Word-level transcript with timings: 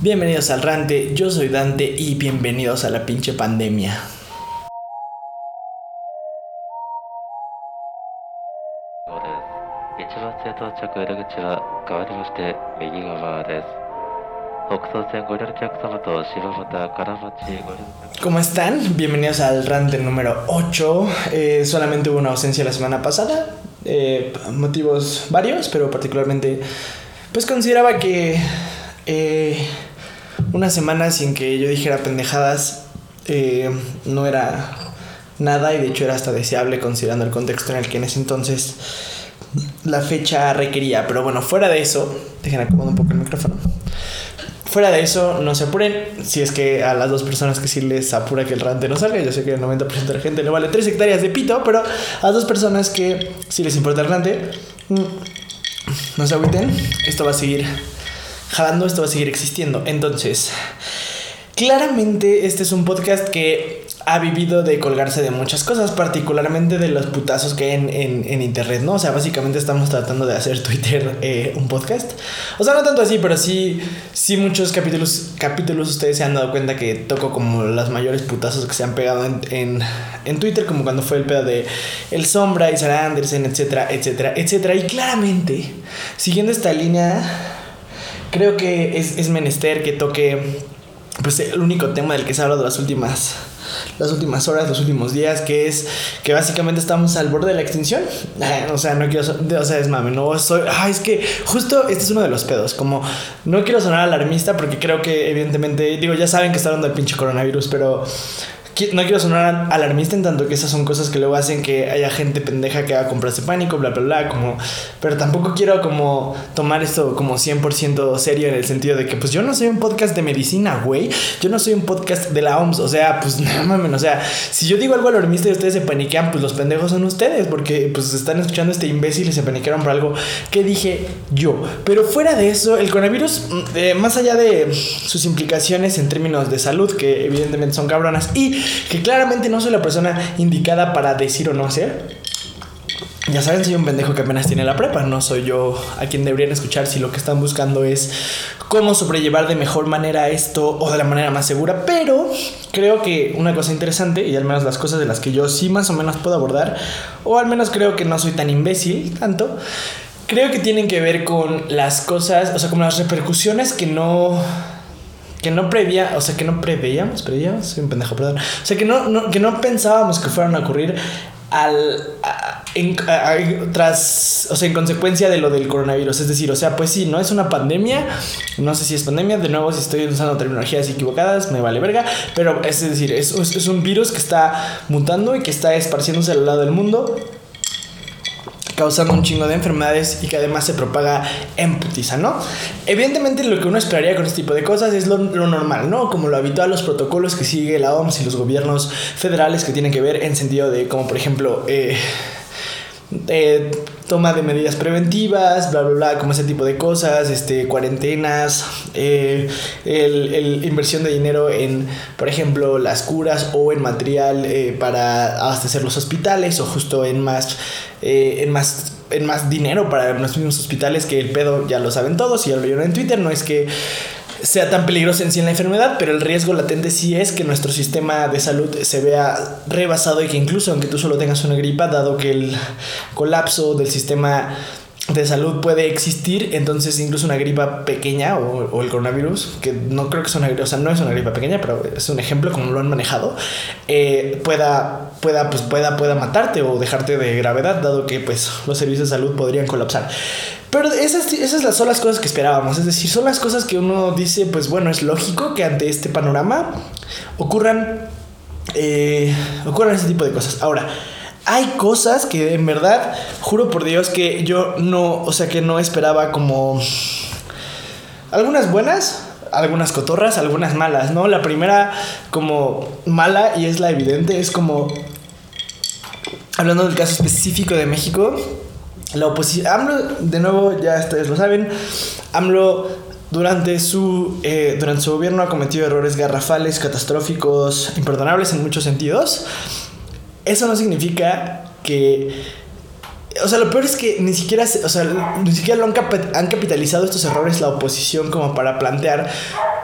Bienvenidos 0.00 0.50
al 0.50 0.62
Rante, 0.62 1.12
yo 1.12 1.28
soy 1.28 1.48
Dante 1.48 1.82
y 1.84 2.14
bienvenidos 2.14 2.84
a 2.84 2.90
la 2.90 3.04
pinche 3.04 3.32
pandemia. 3.32 4.00
¿Cómo 18.22 18.38
están? 18.38 18.96
Bienvenidos 18.96 19.40
al 19.40 19.66
Rante 19.66 19.98
número 19.98 20.44
8. 20.46 21.08
Eh, 21.32 21.64
solamente 21.64 22.08
hubo 22.08 22.20
una 22.20 22.30
ausencia 22.30 22.62
la 22.62 22.72
semana 22.72 23.02
pasada. 23.02 23.46
Eh, 23.84 24.32
motivos 24.52 25.26
varios, 25.30 25.68
pero 25.68 25.90
particularmente 25.90 26.60
pues 27.32 27.46
consideraba 27.46 27.98
que 27.98 28.40
eh, 29.06 29.58
una 30.52 30.70
semana 30.70 31.10
sin 31.10 31.34
que 31.34 31.58
yo 31.58 31.68
dijera 31.68 31.98
pendejadas 31.98 32.84
eh, 33.26 33.70
no 34.06 34.26
era 34.26 34.76
nada 35.38 35.74
y 35.74 35.78
de 35.78 35.88
hecho 35.88 36.04
era 36.04 36.14
hasta 36.14 36.32
deseable 36.32 36.80
considerando 36.80 37.24
el 37.24 37.30
contexto 37.30 37.72
en 37.72 37.78
el 37.78 37.88
que 37.88 37.98
en 37.98 38.04
ese 38.04 38.18
entonces 38.18 38.74
la 39.84 40.00
fecha 40.00 40.52
requería. 40.52 41.06
Pero 41.06 41.22
bueno, 41.22 41.42
fuera 41.42 41.68
de 41.68 41.80
eso, 41.80 42.18
dejen 42.42 42.60
acomodar 42.60 42.90
un 42.90 42.96
poco 42.96 43.12
el 43.12 43.18
micrófono. 43.18 43.56
Fuera 44.64 44.90
de 44.90 45.00
eso, 45.00 45.40
no 45.42 45.54
se 45.54 45.64
apuren. 45.64 46.24
Si 46.24 46.42
es 46.42 46.52
que 46.52 46.84
a 46.84 46.92
las 46.92 47.08
dos 47.08 47.22
personas 47.22 47.58
que 47.58 47.68
sí 47.68 47.80
les 47.80 48.12
apura 48.12 48.44
que 48.44 48.54
el 48.54 48.60
rante 48.60 48.88
no 48.88 48.96
salga, 48.96 49.18
yo 49.18 49.32
sé 49.32 49.44
que 49.44 49.54
el 49.54 49.60
90% 49.60 49.88
de 50.06 50.14
la 50.14 50.20
gente 50.20 50.42
le 50.42 50.50
vale 50.50 50.68
3 50.68 50.86
hectáreas 50.86 51.22
de 51.22 51.30
pito, 51.30 51.62
pero 51.64 51.80
a 51.80 52.26
las 52.26 52.34
dos 52.34 52.44
personas 52.44 52.90
que 52.90 53.32
sí 53.48 53.62
les 53.62 53.76
importa 53.76 54.02
el 54.02 54.08
rante, 54.08 54.50
mm, 54.88 55.04
no 56.18 56.26
se 56.26 56.34
agüiten. 56.34 56.70
Esto 57.06 57.24
va 57.24 57.30
a 57.30 57.34
seguir 57.34 57.64
jalando, 58.50 58.86
esto 58.86 59.02
va 59.02 59.08
a 59.08 59.10
seguir 59.10 59.28
existiendo. 59.28 59.82
Entonces, 59.86 60.50
claramente 61.54 62.46
este 62.46 62.62
es 62.62 62.72
un 62.72 62.84
podcast 62.84 63.28
que 63.28 63.88
ha 64.08 64.18
vivido 64.20 64.62
de 64.62 64.78
colgarse 64.78 65.20
de 65.20 65.30
muchas 65.30 65.64
cosas, 65.64 65.90
particularmente 65.90 66.78
de 66.78 66.88
los 66.88 67.06
putazos 67.06 67.52
que 67.52 67.64
hay 67.64 67.72
en, 67.74 68.42
internet, 68.42 68.80
¿no? 68.80 68.92
O 68.92 68.98
sea, 68.98 69.10
básicamente 69.10 69.58
estamos 69.58 69.90
tratando 69.90 70.24
de 70.24 70.34
hacer 70.34 70.62
Twitter 70.62 71.16
eh, 71.20 71.52
un 71.56 71.68
podcast. 71.68 72.12
O 72.58 72.64
sea, 72.64 72.72
no 72.72 72.82
tanto 72.82 73.02
así, 73.02 73.18
pero 73.20 73.36
sí, 73.36 73.82
sí 74.14 74.38
muchos 74.38 74.72
capítulos, 74.72 75.32
capítulos 75.38 75.90
ustedes 75.90 76.16
se 76.16 76.24
han 76.24 76.32
dado 76.32 76.50
cuenta 76.52 76.74
que 76.76 76.94
toco 76.94 77.32
como 77.32 77.64
las 77.64 77.90
mayores 77.90 78.22
putazos 78.22 78.64
que 78.64 78.72
se 78.72 78.82
han 78.82 78.94
pegado 78.94 79.26
en, 79.26 79.82
en, 80.24 80.40
Twitter, 80.40 80.64
como 80.64 80.84
cuando 80.84 81.02
fue 81.02 81.18
el 81.18 81.24
pedo 81.24 81.44
de 81.44 81.66
El 82.10 82.24
Sombra, 82.24 82.70
Isara 82.70 83.04
Anderson, 83.04 83.44
etcétera, 83.44 83.88
etcétera, 83.90 84.32
etcétera. 84.34 84.74
Y 84.74 84.82
claramente, 84.84 85.70
siguiendo 86.16 86.50
esta 86.50 86.72
línea, 86.72 87.57
creo 88.30 88.56
que 88.56 88.98
es, 88.98 89.18
es 89.18 89.28
menester 89.28 89.82
que 89.82 89.92
toque 89.92 90.58
pues 91.22 91.40
el 91.40 91.60
único 91.60 91.88
tema 91.88 92.14
del 92.14 92.24
que 92.24 92.34
se 92.34 92.42
ha 92.42 92.44
hablado 92.44 92.62
las 92.62 92.78
últimas 92.78 93.34
las 93.98 94.12
últimas 94.12 94.48
horas, 94.48 94.68
los 94.68 94.80
últimos 94.80 95.12
días, 95.12 95.40
que 95.42 95.66
es 95.66 95.86
que 96.22 96.32
básicamente 96.32 96.80
estamos 96.80 97.16
al 97.16 97.28
borde 97.28 97.48
de 97.48 97.54
la 97.54 97.62
extinción. 97.62 98.02
o 98.72 98.78
sea, 98.78 98.94
no 98.94 99.08
quiero, 99.08 99.26
o 99.60 99.64
sea, 99.64 99.78
es 99.78 99.88
mami, 99.88 100.10
no 100.10 100.38
soy, 100.38 100.62
ah, 100.68 100.88
es 100.88 101.00
que 101.00 101.26
justo 101.44 101.88
este 101.88 102.04
es 102.04 102.10
uno 102.10 102.22
de 102.22 102.28
los 102.28 102.44
pedos, 102.44 102.74
como 102.74 103.02
no 103.44 103.64
quiero 103.64 103.80
sonar 103.80 104.00
alarmista 104.00 104.56
porque 104.56 104.78
creo 104.78 105.02
que 105.02 105.30
evidentemente, 105.30 105.96
digo, 105.98 106.14
ya 106.14 106.26
saben 106.26 106.50
que 106.52 106.58
está 106.58 106.70
hablando 106.70 106.86
del 106.86 106.96
pinche 106.96 107.16
coronavirus, 107.16 107.68
pero 107.68 108.04
no 108.92 109.02
quiero 109.02 109.18
sonar 109.18 109.68
alarmista 109.70 110.14
en 110.14 110.22
tanto 110.22 110.46
que 110.46 110.54
esas 110.54 110.70
son 110.70 110.84
cosas 110.84 111.10
que 111.10 111.18
luego 111.18 111.34
hacen 111.34 111.62
que 111.62 111.90
haya 111.90 112.10
gente 112.10 112.40
pendeja 112.40 112.84
que 112.84 112.94
haga 112.94 113.08
comprarse 113.08 113.42
pánico, 113.42 113.76
bla, 113.76 113.90
bla, 113.90 114.02
bla, 114.02 114.28
como, 114.28 114.56
pero 115.00 115.16
tampoco 115.16 115.54
quiero 115.54 115.80
como 115.82 116.36
tomar 116.54 116.82
esto 116.82 117.16
como 117.16 117.34
100% 117.34 118.18
serio 118.18 118.48
en 118.48 118.54
el 118.54 118.64
sentido 118.64 118.96
de 118.96 119.06
que 119.06 119.16
pues 119.16 119.32
yo 119.32 119.42
no 119.42 119.54
soy 119.54 119.66
un 119.68 119.78
podcast 119.78 120.14
de 120.14 120.22
medicina, 120.22 120.82
güey, 120.84 121.10
yo 121.40 121.48
no 121.48 121.58
soy 121.58 121.74
un 121.74 121.82
podcast 121.82 122.30
de 122.30 122.42
la 122.42 122.58
OMS, 122.58 122.78
o 122.78 122.88
sea, 122.88 123.20
pues 123.20 123.40
no 123.40 123.64
mames, 123.64 123.92
o 123.92 123.98
sea, 123.98 124.22
si 124.50 124.66
yo 124.66 124.76
digo 124.76 124.94
algo 124.94 125.08
alarmista 125.08 125.48
y 125.48 125.52
ustedes 125.52 125.74
se 125.74 125.80
paniquean, 125.80 126.30
pues 126.30 126.42
los 126.42 126.52
pendejos 126.52 126.90
son 126.90 127.04
ustedes, 127.04 127.46
porque 127.48 127.90
pues 127.92 128.14
están 128.14 128.38
escuchando 128.38 128.72
este 128.72 128.86
imbécil 128.86 129.28
y 129.28 129.32
se 129.32 129.42
paniquearon 129.42 129.82
por 129.82 129.90
algo 129.90 130.14
que 130.50 130.62
dije 130.62 131.06
yo, 131.30 131.62
pero 131.84 132.04
fuera 132.04 132.34
de 132.34 132.50
eso, 132.50 132.76
el 132.76 132.90
coronavirus, 132.90 133.46
mm, 133.50 133.60
eh, 133.74 133.94
más 133.94 134.16
allá 134.16 134.36
de 134.36 134.72
sus 134.72 135.24
implicaciones 135.24 135.98
en 135.98 136.08
términos 136.08 136.50
de 136.50 136.58
salud, 136.58 136.94
que 136.96 137.26
evidentemente 137.26 137.74
son 137.74 137.86
cabronas, 137.86 138.30
y 138.34 138.62
que 138.90 139.02
claramente 139.02 139.48
no 139.48 139.60
soy 139.60 139.72
la 139.72 139.82
persona 139.82 140.34
indicada 140.38 140.92
para 140.92 141.14
decir 141.14 141.48
o 141.48 141.54
no 141.54 141.64
hacer. 141.64 142.16
Ya 143.32 143.42
saben, 143.42 143.62
soy 143.62 143.74
un 143.74 143.84
pendejo 143.84 144.14
que 144.14 144.22
apenas 144.22 144.46
tiene 144.46 144.64
la 144.64 144.74
prepa, 144.74 145.02
no 145.02 145.20
soy 145.20 145.44
yo 145.44 145.78
a 146.00 146.06
quien 146.06 146.24
deberían 146.24 146.50
escuchar 146.50 146.86
si 146.86 146.98
lo 146.98 147.10
que 147.10 147.18
están 147.18 147.38
buscando 147.40 147.84
es 147.84 148.10
cómo 148.68 148.94
sobrellevar 148.94 149.48
de 149.48 149.54
mejor 149.54 149.86
manera 149.86 150.30
esto 150.30 150.78
o 150.78 150.90
de 150.90 150.96
la 150.96 151.04
manera 151.04 151.30
más 151.30 151.46
segura, 151.46 151.84
pero 151.84 152.30
creo 152.72 153.02
que 153.02 153.34
una 153.36 153.54
cosa 153.54 153.72
interesante, 153.72 154.26
y 154.26 154.34
al 154.34 154.44
menos 154.44 154.62
las 154.62 154.78
cosas 154.78 154.98
de 154.98 155.04
las 155.04 155.20
que 155.20 155.32
yo 155.32 155.48
sí 155.50 155.68
más 155.68 155.90
o 155.90 155.92
menos 155.92 156.16
puedo 156.16 156.36
abordar, 156.36 156.76
o 157.24 157.38
al 157.38 157.46
menos 157.46 157.68
creo 157.68 157.96
que 157.96 158.06
no 158.06 158.18
soy 158.18 158.32
tan 158.32 158.48
imbécil 158.48 159.18
tanto, 159.18 159.58
creo 160.26 160.50
que 160.50 160.58
tienen 160.58 160.88
que 160.88 161.00
ver 161.00 161.24
con 161.24 161.64
las 161.68 162.00
cosas, 162.00 162.54
o 162.54 162.58
sea, 162.58 162.70
como 162.70 162.82
las 162.82 162.96
repercusiones 162.96 163.74
que 163.74 163.86
no 163.86 164.42
que 165.40 165.50
no 165.50 165.70
previa, 165.70 166.12
o 166.16 166.20
sea, 166.20 166.36
que 166.36 166.44
no 166.44 166.60
preveíamos, 166.60 167.22
preveíamos, 167.22 167.66
soy 167.66 167.84
un 167.84 167.90
pendejo, 167.90 168.16
perdón. 168.16 168.38
O 168.38 168.66
sea, 168.66 168.76
que 168.76 168.84
no, 168.84 169.30
que 169.30 169.40
no 169.40 169.60
pensábamos 169.60 170.18
que 170.18 170.28
fueran 170.28 170.54
a 170.56 170.60
ocurrir 170.60 170.94
al 171.50 172.16
en, 172.74 172.96
tras, 173.72 174.48
o 174.50 174.56
sea, 174.56 174.68
en 174.68 174.74
consecuencia 174.74 175.30
de 175.30 175.38
lo 175.38 175.50
del 175.50 175.68
coronavirus. 175.68 176.20
Es 176.20 176.28
decir, 176.28 176.50
o 176.50 176.56
sea, 176.56 176.76
pues 176.76 176.90
sí, 176.90 177.06
no 177.06 177.20
es 177.20 177.30
una 177.30 177.48
pandemia, 177.48 178.06
no 178.58 178.74
sé 178.74 178.84
si 178.84 178.94
es 178.94 179.02
pandemia, 179.02 179.38
de 179.38 179.48
nuevo, 179.48 179.72
si 179.72 179.80
estoy 179.80 180.06
usando 180.06 180.36
terminologías 180.36 180.88
equivocadas, 180.88 181.50
me 181.50 181.60
vale 181.60 181.80
verga, 181.80 182.04
pero 182.34 182.62
es 182.64 182.80
decir, 182.80 183.12
es, 183.12 183.32
es 183.32 183.68
un 183.68 183.82
virus 183.82 184.12
que 184.12 184.18
está 184.18 184.80
mutando 184.88 185.34
y 185.34 185.40
que 185.40 185.50
está 185.50 185.74
esparciéndose 185.74 186.32
al 186.32 186.44
lado 186.44 186.60
del 186.60 186.70
mundo 186.70 187.16
causando 188.78 189.12
un 189.12 189.24
chingo 189.24 189.48
de 189.48 189.54
enfermedades 189.54 190.20
y 190.22 190.28
que 190.28 190.36
además 190.36 190.64
se 190.64 190.72
propaga 190.72 191.28
en 191.56 191.80
putiza, 191.80 192.16
¿no? 192.16 192.36
Evidentemente 192.86 193.42
lo 193.42 193.60
que 193.60 193.66
uno 193.66 193.76
esperaría 193.76 194.14
con 194.14 194.24
este 194.24 194.42
tipo 194.42 194.54
de 194.54 194.62
cosas 194.62 194.94
es 194.94 195.08
lo, 195.08 195.18
normal, 195.18 195.90
¿no? 195.90 196.08
Como 196.08 196.28
lo 196.28 196.36
habitual, 196.36 196.70
los 196.70 196.82
protocolos 196.82 197.34
que 197.34 197.44
sigue 197.44 197.80
la 197.80 197.94
OMS 197.94 198.20
y 198.20 198.24
los 198.24 198.36
gobiernos 198.36 198.92
federales 199.16 199.64
que 199.64 199.72
tienen 199.72 199.90
que 199.90 200.00
ver 200.00 200.22
en 200.22 200.36
sentido 200.36 200.70
de, 200.70 200.86
como 200.86 201.08
por 201.08 201.16
ejemplo, 201.16 201.64
eh, 201.66 201.98
eh, 203.26 203.70
toma 204.08 204.32
de 204.32 204.42
medidas 204.42 204.74
preventivas, 204.76 205.70
bla, 205.70 205.82
bla, 205.82 205.90
bla, 205.90 206.18
como 206.18 206.32
ese 206.32 206.44
tipo 206.44 206.64
de 206.64 206.76
cosas, 206.76 207.30
este, 207.30 207.68
cuarentenas, 207.68 208.64
eh, 208.94 209.48
el, 209.84 210.64
inversión 210.64 211.04
de 211.04 211.10
dinero 211.10 211.50
en, 211.50 211.86
por 212.16 212.28
ejemplo, 212.28 212.78
las 212.78 213.02
curas 213.02 213.50
o 213.52 213.72
en 213.72 213.82
material 213.82 214.44
eh, 214.44 214.76
para 214.78 215.36
abastecer 215.36 215.84
los 215.84 215.96
hospitales 215.96 216.58
o 216.60 216.66
justo 216.66 217.04
en 217.04 217.20
más, 217.20 217.58
en 218.02 218.50
más 218.50 218.94
en 219.10 219.24
más 219.24 219.48
dinero 219.48 219.88
para 219.88 220.12
los 220.18 220.36
mismos 220.36 220.58
hospitales 220.58 221.06
que 221.06 221.18
el 221.18 221.30
pedo 221.30 221.66
ya 221.66 221.78
lo 221.78 221.90
saben 221.90 222.16
todos 222.16 222.46
y 222.46 222.50
ya 222.50 222.56
lo 222.56 222.62
vieron 222.62 222.84
en 222.84 222.92
Twitter, 222.92 223.18
no 223.18 223.30
es 223.30 223.42
que 223.42 223.68
sea 224.42 224.70
tan 224.70 224.86
peligrosa 224.86 225.24
en 225.24 225.32
sí 225.32 225.42
la 225.42 225.50
enfermedad, 225.50 225.96
pero 225.98 226.12
el 226.12 226.20
riesgo 226.20 226.52
latente 226.54 226.90
sí 226.90 227.16
es 227.16 227.32
que 227.32 227.44
nuestro 227.44 227.72
sistema 227.72 228.28
de 228.28 228.40
salud 228.40 228.76
se 228.82 229.00
vea 229.00 229.60
rebasado 229.66 230.22
y 230.22 230.28
que 230.28 230.36
incluso 230.36 230.72
aunque 230.72 230.86
tú 230.86 230.98
solo 230.98 231.18
tengas 231.18 231.44
una 231.44 231.54
gripa, 231.54 231.88
dado 231.88 232.16
que 232.16 232.30
el 232.30 232.56
colapso 233.14 233.74
del 233.74 233.88
sistema 233.88 234.56
de 235.08 235.24
salud 235.24 235.60
puede 235.62 235.90
existir, 235.90 236.50
entonces 236.52 237.00
incluso 237.00 237.24
una 237.24 237.36
gripa 237.36 237.86
pequeña 237.86 238.38
o, 238.38 238.82
el 238.82 238.90
coronavirus, 238.90 239.56
que 239.62 239.72
no 239.72 240.10
creo 240.10 240.22
que 240.22 240.28
sea 240.28 240.40
una 240.40 240.48
gripa, 240.48 240.64
o 240.64 240.66
sea, 240.66 240.78
no 240.78 240.90
es 240.90 241.00
una 241.00 241.12
gripa 241.12 241.32
pequeña, 241.32 241.60
pero 241.62 241.82
es 241.96 242.08
un 242.10 242.20
ejemplo 242.20 242.52
como 242.52 242.72
lo 242.72 242.80
han 242.80 242.88
manejado, 242.88 243.34
eh, 243.88 244.38
pueda, 244.44 245.12
pueda, 245.20 245.48
pues, 245.48 245.62
pueda, 245.62 245.96
pueda 245.96 246.14
matarte 246.14 246.60
o 246.60 246.78
dejarte 246.78 247.16
de 247.16 247.36
gravedad, 247.36 247.76
dado 247.76 248.06
que 248.06 248.20
pues, 248.20 248.50
los 248.66 248.76
servicios 248.76 249.08
de 249.08 249.16
salud 249.16 249.34
podrían 249.34 249.66
colapsar. 249.66 250.10
Pero 250.70 250.92
esas, 250.92 251.32
esas 251.32 251.74
son 251.74 251.88
las 251.88 252.00
cosas 252.00 252.20
que 252.20 252.26
esperábamos, 252.26 252.78
es 252.78 252.84
decir, 252.84 253.08
son 253.08 253.24
las 253.24 253.40
cosas 253.40 253.64
que 253.64 253.78
uno 253.78 254.12
dice, 254.12 254.46
pues 254.46 254.68
bueno, 254.68 254.90
es 254.90 255.02
lógico 255.02 255.54
que 255.54 255.64
ante 255.64 255.88
este 255.88 256.10
panorama 256.10 256.72
ocurran, 257.38 258.08
eh, 258.74 259.34
ocurran 259.66 259.94
ese 259.94 260.08
tipo 260.08 260.24
de 260.24 260.32
cosas. 260.32 260.62
Ahora, 260.62 260.88
hay 261.46 261.64
cosas 261.78 262.26
que 262.26 262.52
en 262.52 262.66
verdad, 262.66 263.14
juro 263.40 263.70
por 263.70 263.84
Dios 263.84 264.10
que 264.10 264.44
yo 264.44 264.74
no, 264.76 265.22
o 265.22 265.32
sea, 265.32 265.48
que 265.48 265.62
no 265.62 265.78
esperaba 265.78 266.30
como... 266.30 266.80
Algunas 268.30 268.70
buenas, 268.70 269.22
algunas 269.52 269.92
cotorras, 269.92 270.36
algunas 270.36 270.74
malas, 270.74 271.12
¿no? 271.12 271.26
La 271.26 271.40
primera 271.40 271.92
como 272.30 272.86
mala 273.06 273.52
y 273.56 273.64
es 273.64 273.80
la 273.80 273.88
evidente, 273.88 274.38
es 274.38 274.50
como... 274.50 274.88
Hablando 276.58 276.84
del 276.84 276.94
caso 276.94 277.12
específico 277.12 277.74
de 277.74 277.86
México, 277.86 278.36
la 279.14 279.26
oposición... 279.26 279.66
AMLO, 279.66 279.96
de 280.20 280.40
nuevo, 280.40 280.80
ya 280.80 280.98
ustedes 280.98 281.28
lo 281.28 281.36
saben, 281.36 281.68
AMLO 282.32 282.88
durante 283.30 283.78
su, 283.78 284.40
eh, 284.42 284.76
durante 284.78 285.02
su 285.02 285.12
gobierno 285.12 285.42
ha 285.42 285.48
cometido 285.48 285.86
errores 285.86 286.16
garrafales, 286.16 286.78
catastróficos, 286.78 287.92
imperdonables 287.96 288.52
en 288.52 288.62
muchos 288.62 288.84
sentidos. 288.84 289.46
Eso 290.44 290.66
no 290.66 290.76
significa 290.76 291.64
que... 291.82 292.44
O 293.44 293.48
sea, 293.48 293.58
lo 293.58 293.70
peor 293.70 293.84
es 293.84 293.94
que 293.94 294.16
ni 294.20 294.32
siquiera, 294.32 294.64
o 294.64 294.88
sea, 294.88 295.38
ni 295.44 295.52
siquiera 295.52 295.78
lo 295.78 295.84
han, 295.84 295.94
han 296.34 296.46
capitalizado 296.48 297.04
estos 297.04 297.24
errores 297.24 297.60
la 297.60 297.68
oposición 297.68 298.30
como 298.30 298.54
para 298.54 298.78
plantear 298.78 299.30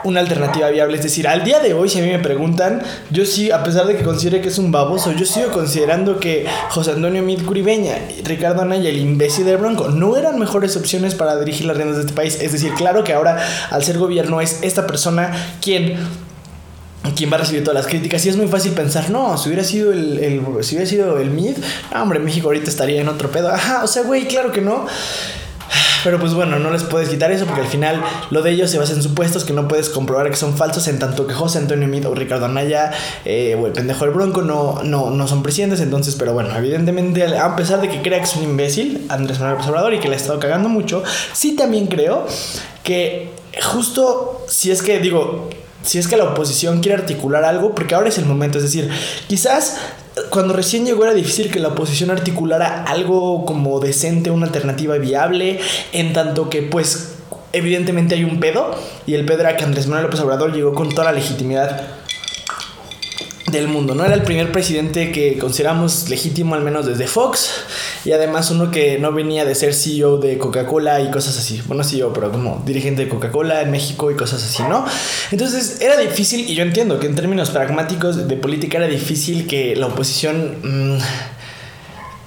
una 0.04 0.20
alternativa 0.20 0.68
viable. 0.68 0.96
Es 0.96 1.02
decir, 1.02 1.26
al 1.26 1.42
día 1.44 1.60
de 1.60 1.74
hoy, 1.74 1.88
si 1.88 1.98
a 1.98 2.02
mí 2.02 2.08
me 2.08 2.18
preguntan, 2.18 2.82
yo 3.10 3.24
sí, 3.24 3.50
a 3.50 3.62
pesar 3.62 3.86
de 3.86 3.96
que 3.96 4.04
considere 4.04 4.40
que 4.40 4.48
es 4.48 4.58
un 4.58 4.70
baboso, 4.70 5.12
yo 5.12 5.26
sigo 5.26 5.50
considerando 5.50 6.20
que 6.20 6.46
José 6.70 6.92
Antonio 6.92 7.22
Mid 7.22 7.44
Curibeña, 7.44 7.94
Ricardo 8.24 8.62
Anaya, 8.62 8.88
el 8.88 8.98
imbécil 8.98 9.46
del 9.46 9.56
Bronco, 9.56 9.88
no 9.88 10.16
eran 10.16 10.38
mejores 10.38 10.76
opciones 10.76 11.14
para 11.14 11.38
dirigir 11.38 11.66
las 11.66 11.76
riendas 11.76 11.96
de 11.96 12.02
este 12.02 12.14
país. 12.14 12.38
Es 12.40 12.52
decir, 12.52 12.72
claro 12.74 13.02
que 13.02 13.12
ahora, 13.12 13.44
al 13.70 13.82
ser 13.82 13.98
gobierno, 13.98 14.40
es 14.40 14.58
esta 14.62 14.86
persona 14.86 15.32
quien 15.60 15.96
va 17.32 17.36
a 17.36 17.40
recibir 17.40 17.62
todas 17.62 17.82
las 17.82 17.86
críticas 17.86 18.24
y 18.26 18.28
es 18.28 18.36
muy 18.36 18.48
fácil 18.48 18.72
pensar, 18.72 19.10
no, 19.10 19.36
si 19.38 19.48
hubiera 19.48 19.64
sido 19.64 19.92
el, 19.92 20.18
el 20.18 20.64
si 20.64 20.74
hubiera 20.74 20.88
sido 20.88 21.18
el 21.18 21.30
MID, 21.30 21.56
hombre, 21.94 22.18
México 22.18 22.48
ahorita 22.48 22.70
estaría 22.70 23.00
en 23.00 23.08
otro 23.08 23.30
pedo. 23.30 23.50
Ajá, 23.50 23.84
o 23.84 23.86
sea, 23.86 24.02
güey, 24.02 24.26
claro 24.26 24.52
que 24.52 24.60
no. 24.60 24.86
Pero 26.04 26.20
pues 26.20 26.34
bueno, 26.34 26.58
no 26.58 26.70
les 26.70 26.84
puedes 26.84 27.08
quitar 27.08 27.32
eso 27.32 27.46
porque 27.46 27.62
al 27.62 27.66
final 27.66 28.02
lo 28.30 28.42
de 28.42 28.50
ellos 28.50 28.70
se 28.70 28.78
basa 28.78 28.92
en 28.92 29.02
supuestos 29.02 29.44
que 29.44 29.54
no 29.54 29.66
puedes 29.66 29.88
comprobar 29.88 30.30
que 30.30 30.36
son 30.36 30.56
falsos 30.56 30.86
en 30.86 30.98
tanto 30.98 31.26
que 31.26 31.34
José 31.34 31.58
Antonio 31.58 31.88
Mid 31.88 32.06
o 32.06 32.14
Ricardo 32.14 32.44
Anaya 32.44 32.92
eh, 33.24 33.56
o 33.58 33.66
el 33.66 33.72
pendejo 33.72 34.04
del 34.04 34.14
Bronco 34.14 34.42
no, 34.42 35.26
son 35.26 35.42
presidentes. 35.42 35.80
Entonces, 35.80 36.14
pero 36.16 36.34
bueno, 36.34 36.54
evidentemente, 36.56 37.24
a 37.36 37.56
pesar 37.56 37.80
de 37.80 37.88
que 37.88 38.02
crea 38.02 38.18
que 38.18 38.24
es 38.24 38.36
un 38.36 38.44
imbécil, 38.44 39.06
Andrés 39.08 39.40
Manuel 39.40 39.62
Obrador 39.66 39.94
y 39.94 39.98
que 39.98 40.08
le 40.08 40.14
ha 40.14 40.18
estado 40.18 40.38
cagando 40.38 40.68
mucho, 40.68 41.02
sí 41.32 41.56
también 41.56 41.86
creo 41.86 42.26
que 42.82 43.32
justo 43.62 44.44
si 44.48 44.70
es 44.70 44.82
que 44.82 44.98
digo, 44.98 45.48
si 45.82 45.98
es 45.98 46.06
que 46.06 46.16
la 46.16 46.24
oposición 46.24 46.80
quiere 46.80 47.00
articular 47.00 47.44
algo, 47.44 47.74
porque 47.74 47.94
ahora 47.94 48.08
es 48.08 48.18
el 48.18 48.26
momento, 48.26 48.58
es 48.58 48.64
decir, 48.64 48.90
quizás 49.26 49.78
cuando 50.31 50.55
recién 50.55 50.84
llegó 50.84 51.05
era 51.05 51.14
difícil 51.14 51.50
que 51.50 51.61
la 51.61 51.69
oposición 51.69 52.11
articulara 52.11 52.84
algo 52.84 53.44
como 53.44 53.81
decente, 53.81 54.31
una 54.31 54.46
alternativa 54.46 54.96
viable, 54.96 55.61
en 55.93 56.12
tanto 56.12 56.49
que 56.50 56.62
pues 56.62 57.14
evidentemente 57.52 58.14
hay 58.14 58.25
un 58.25 58.40
pedo, 58.40 58.75
y 59.06 59.14
el 59.14 59.25
pedo 59.25 59.40
era 59.40 59.56
que 59.56 59.64
Andrés 59.64 59.87
Manuel 59.87 60.06
López 60.06 60.20
Obrador 60.20 60.52
llegó 60.52 60.75
con 60.75 60.88
toda 60.90 61.05
la 61.05 61.12
legitimidad 61.12 62.03
del 63.58 63.68
mundo. 63.68 63.94
No 63.94 64.04
era 64.04 64.14
el 64.14 64.22
primer 64.22 64.52
presidente 64.52 65.12
que 65.12 65.38
consideramos 65.38 66.08
legítimo, 66.08 66.54
al 66.54 66.62
menos 66.62 66.86
desde 66.86 67.06
Fox, 67.06 67.50
y 68.04 68.12
además 68.12 68.50
uno 68.50 68.70
que 68.70 68.98
no 68.98 69.12
venía 69.12 69.44
de 69.44 69.54
ser 69.54 69.74
CEO 69.74 70.18
de 70.18 70.38
Coca-Cola 70.38 71.00
y 71.00 71.10
cosas 71.10 71.38
así. 71.38 71.62
Bueno, 71.66 71.84
CEO, 71.84 72.12
pero 72.12 72.30
como 72.30 72.62
dirigente 72.64 73.04
de 73.04 73.08
Coca-Cola 73.08 73.62
en 73.62 73.70
México 73.70 74.10
y 74.10 74.16
cosas 74.16 74.42
así, 74.44 74.62
¿no? 74.62 74.84
Entonces 75.30 75.80
era 75.80 75.96
difícil, 75.96 76.48
y 76.48 76.54
yo 76.54 76.62
entiendo 76.62 76.98
que 76.98 77.06
en 77.06 77.14
términos 77.14 77.50
pragmáticos 77.50 78.28
de 78.28 78.36
política 78.36 78.78
era 78.78 78.86
difícil 78.86 79.46
que 79.46 79.76
la 79.76 79.86
oposición... 79.86 80.56
Mmm, 80.62 80.98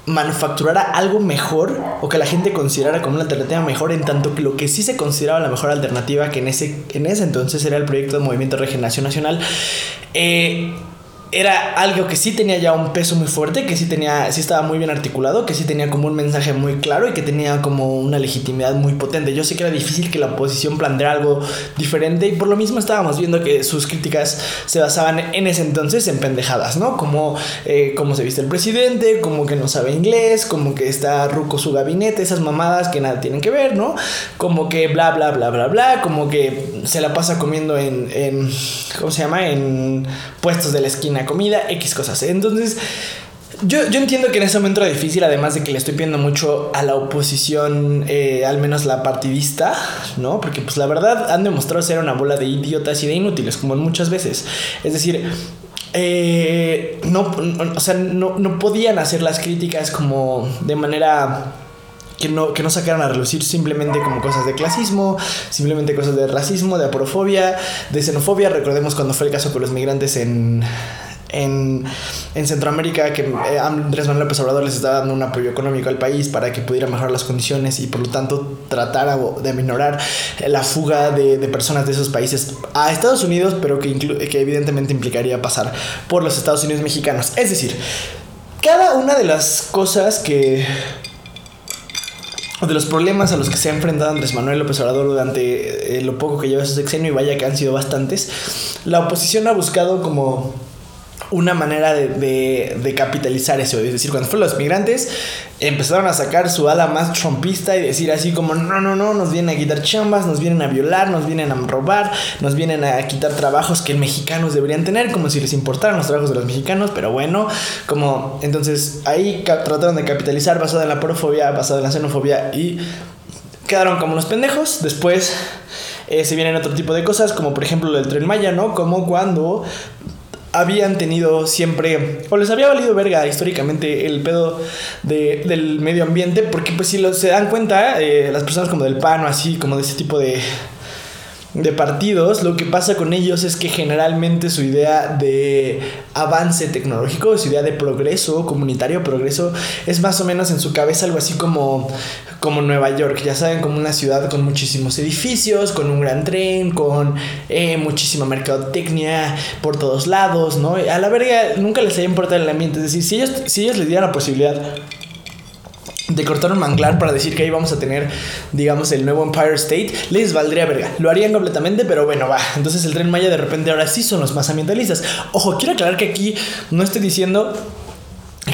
manufacturara 0.07 0.81
algo 0.81 1.19
mejor 1.19 1.81
o 2.01 2.07
que 2.07 2.18
la 2.18 2.25
gente 2.25 2.53
considerara 2.53 3.01
como 3.01 3.15
una 3.15 3.24
alternativa 3.24 3.59
mejor 3.59 3.91
en 3.91 4.01
tanto 4.01 4.33
que 4.33 4.41
lo 4.41 4.56
que 4.56 4.69
sí 4.69 4.81
se 4.81 4.95
consideraba 4.95 5.41
la 5.41 5.50
mejor 5.50 5.69
alternativa 5.69 6.29
que 6.29 6.39
en 6.39 6.47
ese, 6.47 6.81
en 6.94 7.06
ese 7.06 7.24
entonces 7.24 7.63
era 7.65 7.75
el 7.75 7.83
proyecto 7.83 8.18
de 8.18 8.24
Movimiento 8.24 8.56
de 8.56 8.62
Regeneración 8.62 9.03
Nacional 9.03 9.41
eh, 10.13 10.74
era 11.31 11.74
algo 11.74 12.07
que 12.07 12.15
sí 12.15 12.31
tenía 12.31 12.57
ya 12.57 12.71
un 12.71 12.94
peso 12.94 13.15
muy 13.15 13.27
fuerte, 13.27 13.65
que 13.65 13.75
sí 13.75 13.85
tenía, 13.85 14.31
sí 14.31 14.39
estaba 14.39 14.62
muy 14.62 14.77
bien 14.77 14.89
articulado, 14.89 15.45
que 15.45 15.53
sí 15.53 15.65
tenía 15.65 15.89
como 15.89 16.07
un 16.07 16.15
mensaje 16.15 16.53
muy 16.53 16.75
claro 16.75 17.09
y 17.09 17.13
que 17.13 17.21
tenía 17.21 17.62
como 17.62 18.00
una 18.00 18.18
legitimidad 18.18 18.75
muy 18.75 18.94
potente. 18.94 19.33
Yo 19.33 19.44
sé 19.44 19.57
que 19.57 19.63
era 19.63 19.71
difícil 19.71 20.09
que 20.09 20.19
la 20.19 20.27
oposición 20.27 20.77
planteara 20.77 21.13
algo 21.13 21.41
diferente 21.77 22.27
y 22.27 22.33
por 22.33 22.47
lo 22.47 22.56
mismo 22.56 22.79
estábamos 22.79 23.19
viendo 23.19 23.44
que 23.44 23.65
sus 23.65 23.88
críticas 23.88 24.39
se 24.65 24.79
basaban 24.79 25.33
en 25.33 25.47
ese 25.47 25.63
entonces 25.63 26.07
en 26.07 26.19
pendejadas, 26.19 26.77
¿no? 26.77 26.95
Como 26.95 27.35
eh, 27.65 27.94
cómo 27.97 28.15
se 28.15 28.24
viste 28.24 28.39
el 28.39 28.47
presidente, 28.47 29.19
como 29.19 29.45
que 29.45 29.57
no 29.57 29.68
sabe 29.68 29.91
inglés, 29.91 30.45
como 30.45 30.75
que 30.75 30.88
está 30.88 31.27
ruco 31.27 31.57
su 31.57 31.74
gabinete, 31.74 32.21
esas 32.21 32.39
mamadas 32.39 32.88
que 32.88 33.01
nada 33.01 33.19
tienen 33.19 33.41
que 33.41 33.50
ver, 33.50 33.75
¿no? 33.75 33.95
Como 34.38 34.69
que 34.69 34.88
bla, 34.88 35.12
bla, 35.12 35.31
bla, 35.31 35.50
bla, 35.50 35.68
bla, 35.68 36.01
como 36.01 36.29
que 36.29 36.81
se 36.85 37.01
la 37.01 37.13
pasa 37.13 37.38
comiendo 37.38 37.77
en, 37.77 38.09
en 38.13 38.50
¿cómo 38.97 39.12
se 39.12 39.24
llama? 39.24 39.50
En 39.50 40.07
puestos 40.39 40.71
de 40.71 40.79
la 40.79 40.88
esquina 40.88 41.17
comida, 41.25 41.64
X 41.69 41.96
cosas. 41.96 42.22
Entonces, 42.24 42.78
yo, 43.64 43.88
yo, 43.90 44.00
entiendo 44.00 44.28
que 44.31 44.38
en 44.38 44.44
ese 44.44 44.60
momento 44.60 44.81
era 44.81 44.92
difícil, 44.92 45.24
además 45.24 45.56
de 45.56 45.64
que 45.64 45.72
le 45.72 45.80
estoy 45.80 45.96
pidiendo 45.96 46.19
mucho 46.19 46.72
a 46.75 46.84
la 46.84 46.96
oposición, 46.96 48.06
eh, 48.08 48.46
al 48.46 48.60
menos 48.60 48.86
la 48.86 49.02
partidista, 49.02 49.74
¿no? 50.18 50.40
Porque 50.40 50.62
pues 50.62 50.78
la 50.78 50.86
verdad 50.86 51.31
han 51.31 51.44
demostrado 51.44 51.81
ser 51.81 51.98
una 51.98 52.14
bola 52.14 52.38
de 52.38 52.46
idiotas 52.46 53.02
y 53.04 53.08
de 53.08 53.14
inútiles, 53.14 53.58
como 53.58 53.75
muchas 53.75 54.12
veces. 54.12 54.46
Es 54.84 54.94
decir, 54.94 55.28
eh, 55.94 57.00
no, 57.06 57.31
o 57.75 57.80
sea, 57.80 57.96
no, 57.96 58.38
no 58.38 58.60
podían 58.60 59.00
hacer 59.00 59.24
las 59.24 59.40
críticas 59.40 59.90
como 59.90 60.48
de 60.62 60.75
manera 60.75 61.54
que 62.20 62.30
no, 62.30 62.54
que 62.54 62.63
no 62.63 62.70
sacaran 62.70 63.02
a 63.02 63.08
relucir 63.08 63.44
simplemente 63.44 64.00
como 64.00 64.22
cosas 64.22 64.46
de 64.46 64.54
clasismo, 64.54 65.18
simplemente 65.50 65.96
cosas 65.96 66.16
de 66.16 66.28
racismo, 66.28 66.78
de 66.78 66.86
aporofobia, 66.86 67.58
de 67.90 68.02
xenofobia. 68.02 68.50
Recordemos 68.50 68.96
cuando 68.96 69.13
fue 69.13 69.28
el 69.28 69.34
caso 69.34 69.52
con 69.54 69.62
los 69.62 69.72
migrantes 69.72 70.18
en, 70.18 70.63
en, 71.29 71.85
en, 72.35 72.47
Centroamérica 72.47 73.13
que 73.13 73.21
eh, 73.21 73.59
Andrés 73.59 74.07
Manuel 74.07 74.25
López 74.25 74.39
Obrador 74.39 74.63
les 74.63 74.75
estaba 74.75 75.00
dando 75.00 75.13
un 75.13 75.24
apoyo 75.24 75.50
económico 75.50 75.89
al 75.89 75.97
país 75.97 76.29
para 76.29 76.51
que 76.51 76.62
pudiera 76.62 76.88
mejorar 76.88 77.12
las 77.12 77.24
condiciones 77.24 77.79
y 77.79 77.88
por 77.88 78.01
lo 78.01 78.09
tanto 78.09 78.59
tratar 78.69 79.18
de 79.18 79.53
minorar 79.53 80.00
la 80.45 80.63
fuga 80.63 81.12
de, 81.12 81.38
de 81.38 81.47
personas 81.47 81.85
de 81.85 81.91
esos 81.91 82.09
países 82.09 82.53
a 82.74 82.91
Estados 82.91 83.24
Unidos, 83.24 83.56
pero 83.62 83.79
que, 83.79 83.97
que 83.97 84.41
evidentemente 84.41 84.94
implicaría 84.94 85.41
pasar 85.41 85.74
por 86.07 86.24
los 86.24 86.38
Estados 86.38 86.63
Unidos 86.63 86.81
mexicanos. 86.81 87.33
Es 87.35 87.50
decir, 87.50 87.75
cada 88.62 88.95
una 88.95 89.15
de 89.15 89.24
las 89.24 89.68
cosas 89.71 90.19
que 90.19 90.65
de 92.65 92.74
los 92.74 92.85
problemas 92.85 93.31
a 93.31 93.38
los 93.38 93.50
que 93.50 93.57
se 93.57 93.69
ha 93.69 93.74
enfrentado 93.74 94.12
Andrés 94.12 94.33
Manuel 94.33 94.57
López 94.59 94.79
Obrador 94.79 95.07
durante 95.07 96.00
eh, 96.00 96.01
lo 96.01 96.18
poco 96.18 96.39
que 96.39 96.50
lleva 96.50 96.65
su 96.65 96.74
sexenio 96.74 97.12
y 97.12 97.15
vaya 97.15 97.38
que 97.38 97.45
han 97.45 97.56
sido 97.56 97.74
bastantes, 97.74 98.79
la 98.83 99.01
oposición 99.01 99.47
ha 99.47 99.51
buscado 99.51 100.01
como 100.01 100.56
una 101.31 101.53
manera 101.53 101.94
de, 101.94 102.94
capitalizar 102.95 103.59
eso. 103.59 103.79
Es 103.79 103.91
decir, 103.91 104.12
cuando 104.12 104.29
fueron 104.29 104.50
los 104.50 104.57
migrantes, 104.57 105.09
empezaron 105.59 106.07
a 106.07 106.13
sacar 106.13 106.50
su 106.50 106.69
ala 106.69 106.88
más 106.88 107.13
trompista 107.13 107.75
y 107.75 107.81
decir 107.81 108.12
así 108.12 108.31
como, 108.31 108.56
no, 108.56 108.79
no, 108.81 108.95
no, 108.95 109.13
nos 109.13 109.31
vienen 109.31 109.56
a 109.56 109.59
quitar 109.59 109.81
chambas, 109.81 110.25
nos 110.25 110.39
vienen 110.39 110.62
a 110.62 110.68
violar, 110.68 111.09
nos 111.09 111.25
vienen 111.25 111.51
a 111.51 111.56
robar, 111.56 112.12
nos 112.39 112.56
vienen 112.56 112.83
a 112.83 113.07
quitar 113.07 113.33
trabajos 113.33 113.81
que 113.81 113.94
mexicanos 113.94 114.53
deberían 114.53 114.83
tener, 114.83 115.12
como 115.12 115.29
si 115.29 115.39
les 115.39 115.53
importaran 115.53 115.97
los 115.97 116.07
trabajos 116.07 116.29
de 116.29 116.35
los 116.35 116.45
mexicanos, 116.45 116.91
pero 116.94 117.12
bueno, 117.12 117.47
como 117.85 118.39
entonces 118.41 119.01
ahí 119.06 119.44
trataron 119.45 119.95
de 119.95 120.06
capitalizar 120.06 120.59
basado 120.59 120.81
en 120.83 120.89
la 120.89 121.00
porofobia, 121.00 121.51
basado 121.51 121.79
en 121.79 121.83
la 121.83 121.91
xenofobia 121.91 122.51
y 122.53 122.79
quedaron 123.68 124.00
como 124.00 124.13
unos 124.13 124.25
pendejos. 124.25 124.79
Después... 124.81 125.33
Eh, 126.09 126.24
se 126.24 126.38
vienen 126.38 126.56
otro 126.56 126.74
tipo 126.74 126.94
de 126.94 127.03
cosas, 127.03 127.33
como 127.33 127.53
por 127.53 127.65
ejemplo 127.65 127.97
el 127.97 128.07
tren 128.07 128.25
Maya, 128.25 128.53
¿no? 128.53 128.74
Como 128.74 129.06
cuando 129.06 129.65
habían 130.60 130.98
tenido 130.98 131.48
siempre, 131.48 132.20
o 132.30 132.38
les 132.38 132.50
había 132.50 132.68
valido 132.68 132.94
verga 132.94 133.26
históricamente 133.28 134.06
el 134.06 134.22
pedo 134.22 134.62
de, 135.04 135.44
del 135.46 135.80
medio 135.80 136.04
ambiente, 136.04 136.44
porque 136.44 136.72
pues 136.72 136.88
si 136.90 136.98
lo, 136.98 137.14
se 137.14 137.30
dan 137.30 137.48
cuenta, 137.50 138.02
eh, 138.02 138.30
las 138.32 138.44
personas 138.44 138.70
como 138.70 138.84
del 138.84 138.98
PAN 138.98 139.24
o 139.24 139.28
así, 139.28 139.56
como 139.56 139.76
de 139.76 139.82
ese 139.84 139.96
tipo 139.96 140.20
de, 140.20 140.42
de 141.58 141.74
partidos, 141.74 142.44
lo 142.44 142.56
que 142.56 142.66
pasa 142.66 142.96
con 142.96 143.14
ellos 143.14 143.44
es 143.44 143.56
que 143.56 143.70
generalmente 143.70 144.50
su 144.50 144.64
idea 144.64 145.18
de 145.20 145.82
avance 146.14 146.68
tecnológico, 146.68 147.38
su 147.38 147.50
idea 147.50 147.64
de 147.64 147.72
progreso 147.72 148.46
comunitario, 148.46 149.04
progreso, 149.04 149.54
es 149.86 150.00
más 150.02 150.22
o 150.22 150.26
menos 150.26 150.52
en 150.52 150.60
su 150.60 150.72
cabeza 150.72 151.06
algo 151.06 151.18
así 151.18 151.34
como 151.34 151.88
como 152.40 152.62
Nueva 152.62 152.96
York, 152.96 153.22
ya 153.24 153.34
saben, 153.34 153.62
como 153.62 153.78
una 153.78 153.94
ciudad 153.94 154.30
con 154.30 154.44
muchísimos 154.44 154.98
edificios, 155.00 155.72
con 155.72 155.90
un 155.90 156.00
gran 156.00 156.24
tren, 156.24 156.72
con 156.72 157.16
eh, 157.50 157.78
muchísima 157.78 158.26
mercadotecnia 158.26 159.36
por 159.62 159.78
todos 159.78 160.06
lados, 160.06 160.58
¿no? 160.58 160.76
A 160.76 161.00
la 161.00 161.10
verga 161.10 161.56
nunca 161.58 161.82
les 161.82 161.98
haya 161.98 162.04
importado 162.04 162.42
el 162.42 162.48
ambiente, 162.48 162.78
es 162.78 162.84
decir, 162.84 163.04
si 163.04 163.16
ellos, 163.16 163.32
si 163.48 163.64
ellos 163.64 163.78
les 163.78 163.88
dieran 163.88 164.06
la 164.06 164.12
posibilidad 164.12 164.62
de 166.08 166.24
cortar 166.24 166.52
un 166.52 166.60
manglar 166.60 167.00
para 167.00 167.12
decir 167.12 167.36
que 167.36 167.44
ahí 167.44 167.50
vamos 167.50 167.72
a 167.74 167.80
tener, 167.80 168.10
digamos, 168.54 168.92
el 168.92 169.04
nuevo 169.04 169.24
Empire 169.24 169.56
State, 169.56 169.94
les 170.10 170.34
valdría 170.34 170.66
verga. 170.66 170.92
Lo 171.00 171.10
harían 171.10 171.34
completamente, 171.34 171.84
pero 171.86 172.06
bueno, 172.06 172.28
va. 172.30 172.40
Entonces 172.56 172.86
el 172.86 172.94
tren 172.94 173.10
Maya 173.10 173.30
de 173.30 173.38
repente 173.38 173.72
ahora 173.72 173.88
sí 173.88 174.04
son 174.04 174.22
los 174.22 174.34
más 174.34 174.50
ambientalistas. 174.50 175.04
Ojo, 175.34 175.58
quiero 175.58 175.74
aclarar 175.74 175.98
que 175.98 176.10
aquí 176.10 176.36
no 176.72 176.84
estoy 176.84 177.02
diciendo 177.02 177.54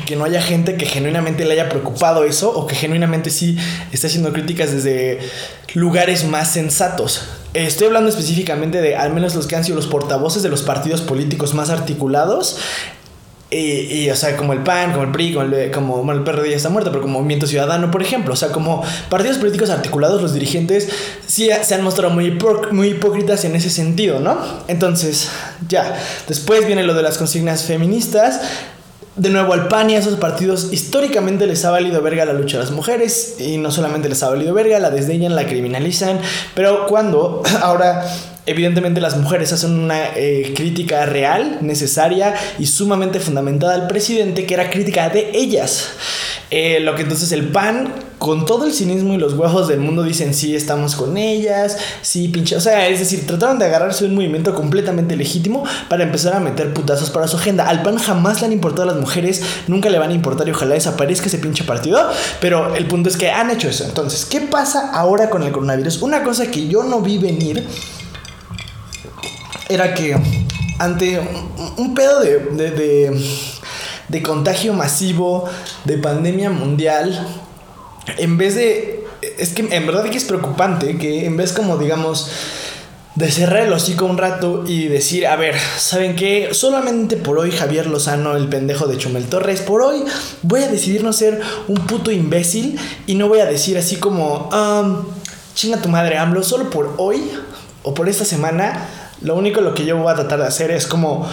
que 0.08 0.16
no 0.16 0.26
haya 0.26 0.42
gente 0.42 0.76
que 0.76 0.88
genuinamente 0.88 1.46
le 1.46 1.54
haya 1.54 1.70
preocupado 1.70 2.24
eso 2.24 2.52
o 2.52 2.66
que 2.66 2.76
genuinamente 2.76 3.30
sí 3.30 3.58
está 3.92 4.08
haciendo 4.08 4.34
críticas 4.34 4.72
desde 4.72 5.20
lugares 5.76 6.26
más 6.26 6.52
sensatos. 6.52 7.22
Estoy 7.54 7.88
hablando 7.88 8.10
específicamente 8.10 8.82
de 8.82 8.96
al 8.96 9.14
menos 9.14 9.36
los 9.36 9.46
que 9.46 9.56
han 9.56 9.64
sido 9.64 9.76
los 9.76 9.86
portavoces 9.88 10.42
de 10.42 10.50
los 10.50 10.64
partidos 10.64 11.02
políticos 11.02 11.54
más 11.54 11.70
articulados. 11.70 12.58
Y, 13.54 14.10
o 14.10 14.16
sea, 14.16 14.36
como 14.36 14.54
el 14.54 14.64
PAN, 14.64 14.92
como 14.92 15.04
el 15.04 15.12
PRI, 15.12 15.34
como 15.34 15.44
el, 15.44 15.72
como, 15.72 16.24
PRD 16.24 16.50
ya 16.50 16.58
está 16.58 16.70
muerto, 16.70 16.92
pero 16.92 17.02
como 17.04 17.20
Movimiento 17.20 17.46
Ciudadano, 17.46 17.92
por 17.92 18.02
ejemplo. 18.02 18.34
O 18.34 18.38
sea, 18.38 18.50
como 18.50 18.84
partidos 19.10 19.38
políticos 19.38 19.70
articulados, 19.70 20.22
los 20.22 20.34
dirigentes 20.34 20.90
sí 21.28 21.50
se 21.62 21.76
han 21.76 21.84
mostrado 21.84 22.14
muy, 22.14 22.38
muy 22.72 22.90
hipócritas 22.90 23.46
en 23.46 23.56
ese 23.56 23.70
sentido, 23.70 24.20
¿no? 24.20 24.38
Entonces, 24.68 25.30
ya. 25.68 25.96
Después 26.28 26.66
viene 26.66 26.84
lo 26.84 26.94
de 26.94 27.04
las 27.04 27.18
consignas 27.18 27.64
feministas 27.64 28.42
de 29.16 29.30
nuevo 29.30 29.54
al 29.54 29.68
PAN 29.68 29.92
y 29.92 29.96
a 29.96 30.00
esos 30.00 30.16
partidos 30.16 30.70
históricamente 30.72 31.46
les 31.46 31.64
ha 31.66 31.72
valido 31.72 32.02
verga 32.02 32.26
la 32.26 32.34
lucha 32.34 32.58
de 32.58 32.64
las 32.64 32.74
mujeres 32.74 33.36
y 33.40 33.58
no 33.58 33.70
solamente 33.70 34.10
les 34.10 34.24
ha 34.24 34.30
valido 34.30 34.54
verga, 34.54 34.80
la 34.80 34.90
desdeñan, 34.90 35.36
la 35.36 35.46
criminalizan, 35.46 36.20
pero 36.56 36.88
cuando 36.88 37.44
ahora 37.62 38.04
Evidentemente 38.46 39.00
las 39.00 39.16
mujeres 39.18 39.54
hacen 39.54 39.72
una 39.80 40.10
eh, 40.18 40.54
crítica 40.54 41.06
real, 41.06 41.60
necesaria 41.62 42.36
y 42.60 42.66
sumamente 42.66 43.22
fundamentada 43.22 43.76
al 43.76 43.88
presidente, 43.88 44.46
que 44.46 44.54
era 44.54 44.70
crítica 44.70 45.08
de 45.08 45.32
ellas. 45.34 45.92
Eh, 46.52 46.82
lo 46.82 46.94
que 46.96 47.04
entonces 47.04 47.32
el 47.32 47.48
PAN, 47.48 47.94
con 48.18 48.46
todo 48.46 48.66
el 48.66 48.74
cinismo 48.74 49.14
y 49.14 49.18
los 49.18 49.34
huevos 49.34 49.70
del 49.70 49.80
mundo, 49.80 50.04
dicen 50.04 50.34
sí, 50.34 50.58
estamos 50.58 50.96
con 50.96 51.16
ellas, 51.16 51.78
sí, 52.02 52.28
pinche. 52.28 52.58
O 52.58 52.60
sea, 52.60 52.90
es 52.90 53.00
decir, 53.00 53.26
trataron 53.26 53.60
de 53.60 53.66
agarrarse 53.66 54.04
un 54.04 54.14
movimiento 54.14 54.54
completamente 54.54 55.16
legítimo 55.16 55.64
para 55.88 56.04
empezar 56.04 56.34
a 56.34 56.42
meter 56.42 56.74
putazos 56.74 57.12
para 57.12 57.30
su 57.30 57.38
agenda. 57.38 57.70
Al 57.70 57.82
PAN 57.82 57.98
jamás 57.98 58.42
le 58.42 58.48
han 58.48 58.54
importado 58.54 58.86
las 58.86 58.98
mujeres, 58.98 59.42
nunca 59.68 59.90
le 59.90 60.00
van 60.00 60.12
a 60.12 60.14
importar 60.14 60.50
y 60.50 60.52
ojalá 60.52 60.74
desaparezca 60.74 61.28
ese 61.28 61.38
pinche 61.38 61.64
partido. 61.64 62.10
Pero 62.42 62.76
el 62.76 62.88
punto 62.88 63.08
es 63.08 63.16
que 63.16 63.32
han 63.32 63.50
hecho 63.52 63.70
eso. 63.70 63.86
Entonces, 63.86 64.26
¿qué 64.26 64.42
pasa 64.42 64.92
ahora 64.92 65.30
con 65.30 65.44
el 65.44 65.54
coronavirus? 65.54 66.02
Una 66.02 66.24
cosa 66.24 66.52
que 66.52 66.68
yo 66.68 66.84
no 66.84 67.00
vi 67.00 67.18
venir 67.18 67.66
era 69.74 69.94
que 69.94 70.16
ante 70.80 71.20
un, 71.78 71.94
pedo 71.94 72.20
de, 72.20 73.12
de, 74.08 74.24
contagio 74.24 74.74
masivo, 74.74 75.50
de 75.86 75.98
pandemia 75.98 76.50
mundial, 76.50 77.28
en 78.18 78.38
vez 78.38 78.56
de... 78.56 79.06
Es 79.38 79.54
que 79.54 79.62
en 79.62 79.88
verdad 79.88 80.10
que 80.10 80.18
es 80.18 80.26
preocupante 80.26 80.98
que 80.98 81.26
en 81.26 81.38
vez 81.38 81.54
como 81.54 81.78
digamos 81.78 82.30
de 83.16 83.32
cerrar 83.32 83.62
el 83.62 83.74
hocico 83.74 84.06
un 84.06 84.18
rato 84.18 84.64
y 84.68 84.88
decir, 84.88 85.28
a 85.28 85.36
ver, 85.36 85.56
¿saben 85.78 86.16
qué? 86.16 86.50
Solamente 86.52 87.16
por 87.16 87.38
hoy 87.38 87.52
Javier 87.52 87.86
Lozano, 87.88 88.36
el 88.36 88.50
pendejo 88.50 88.88
de 88.88 88.98
Chumel 88.98 89.28
Torres, 89.28 89.62
por 89.62 89.82
hoy 89.82 90.04
voy 90.42 90.64
a 90.64 90.68
decidir 90.68 91.04
no 91.04 91.14
ser 91.14 91.40
un 91.68 91.78
puto 91.86 92.12
imbécil 92.12 92.80
y 93.06 93.16
no 93.16 93.28
voy 93.28 93.40
a 93.40 93.46
decir 93.46 93.78
así 93.78 93.98
como, 93.98 94.50
um, 94.50 95.06
chinga 95.54 95.78
tu 95.78 95.90
madre, 95.90 96.18
AMLO, 96.18 96.44
solo 96.44 96.70
por 96.70 96.96
hoy 96.98 97.32
o 97.84 97.94
por 97.94 98.10
esta 98.10 98.26
semana 98.26 98.90
lo 99.24 99.36
único 99.36 99.62
lo 99.62 99.74
que 99.74 99.86
yo 99.86 99.98
voy 99.98 100.12
a 100.12 100.16
tratar 100.16 100.40
de 100.40 100.48
hacer 100.48 100.72
es 100.72 100.86
como 100.86 101.28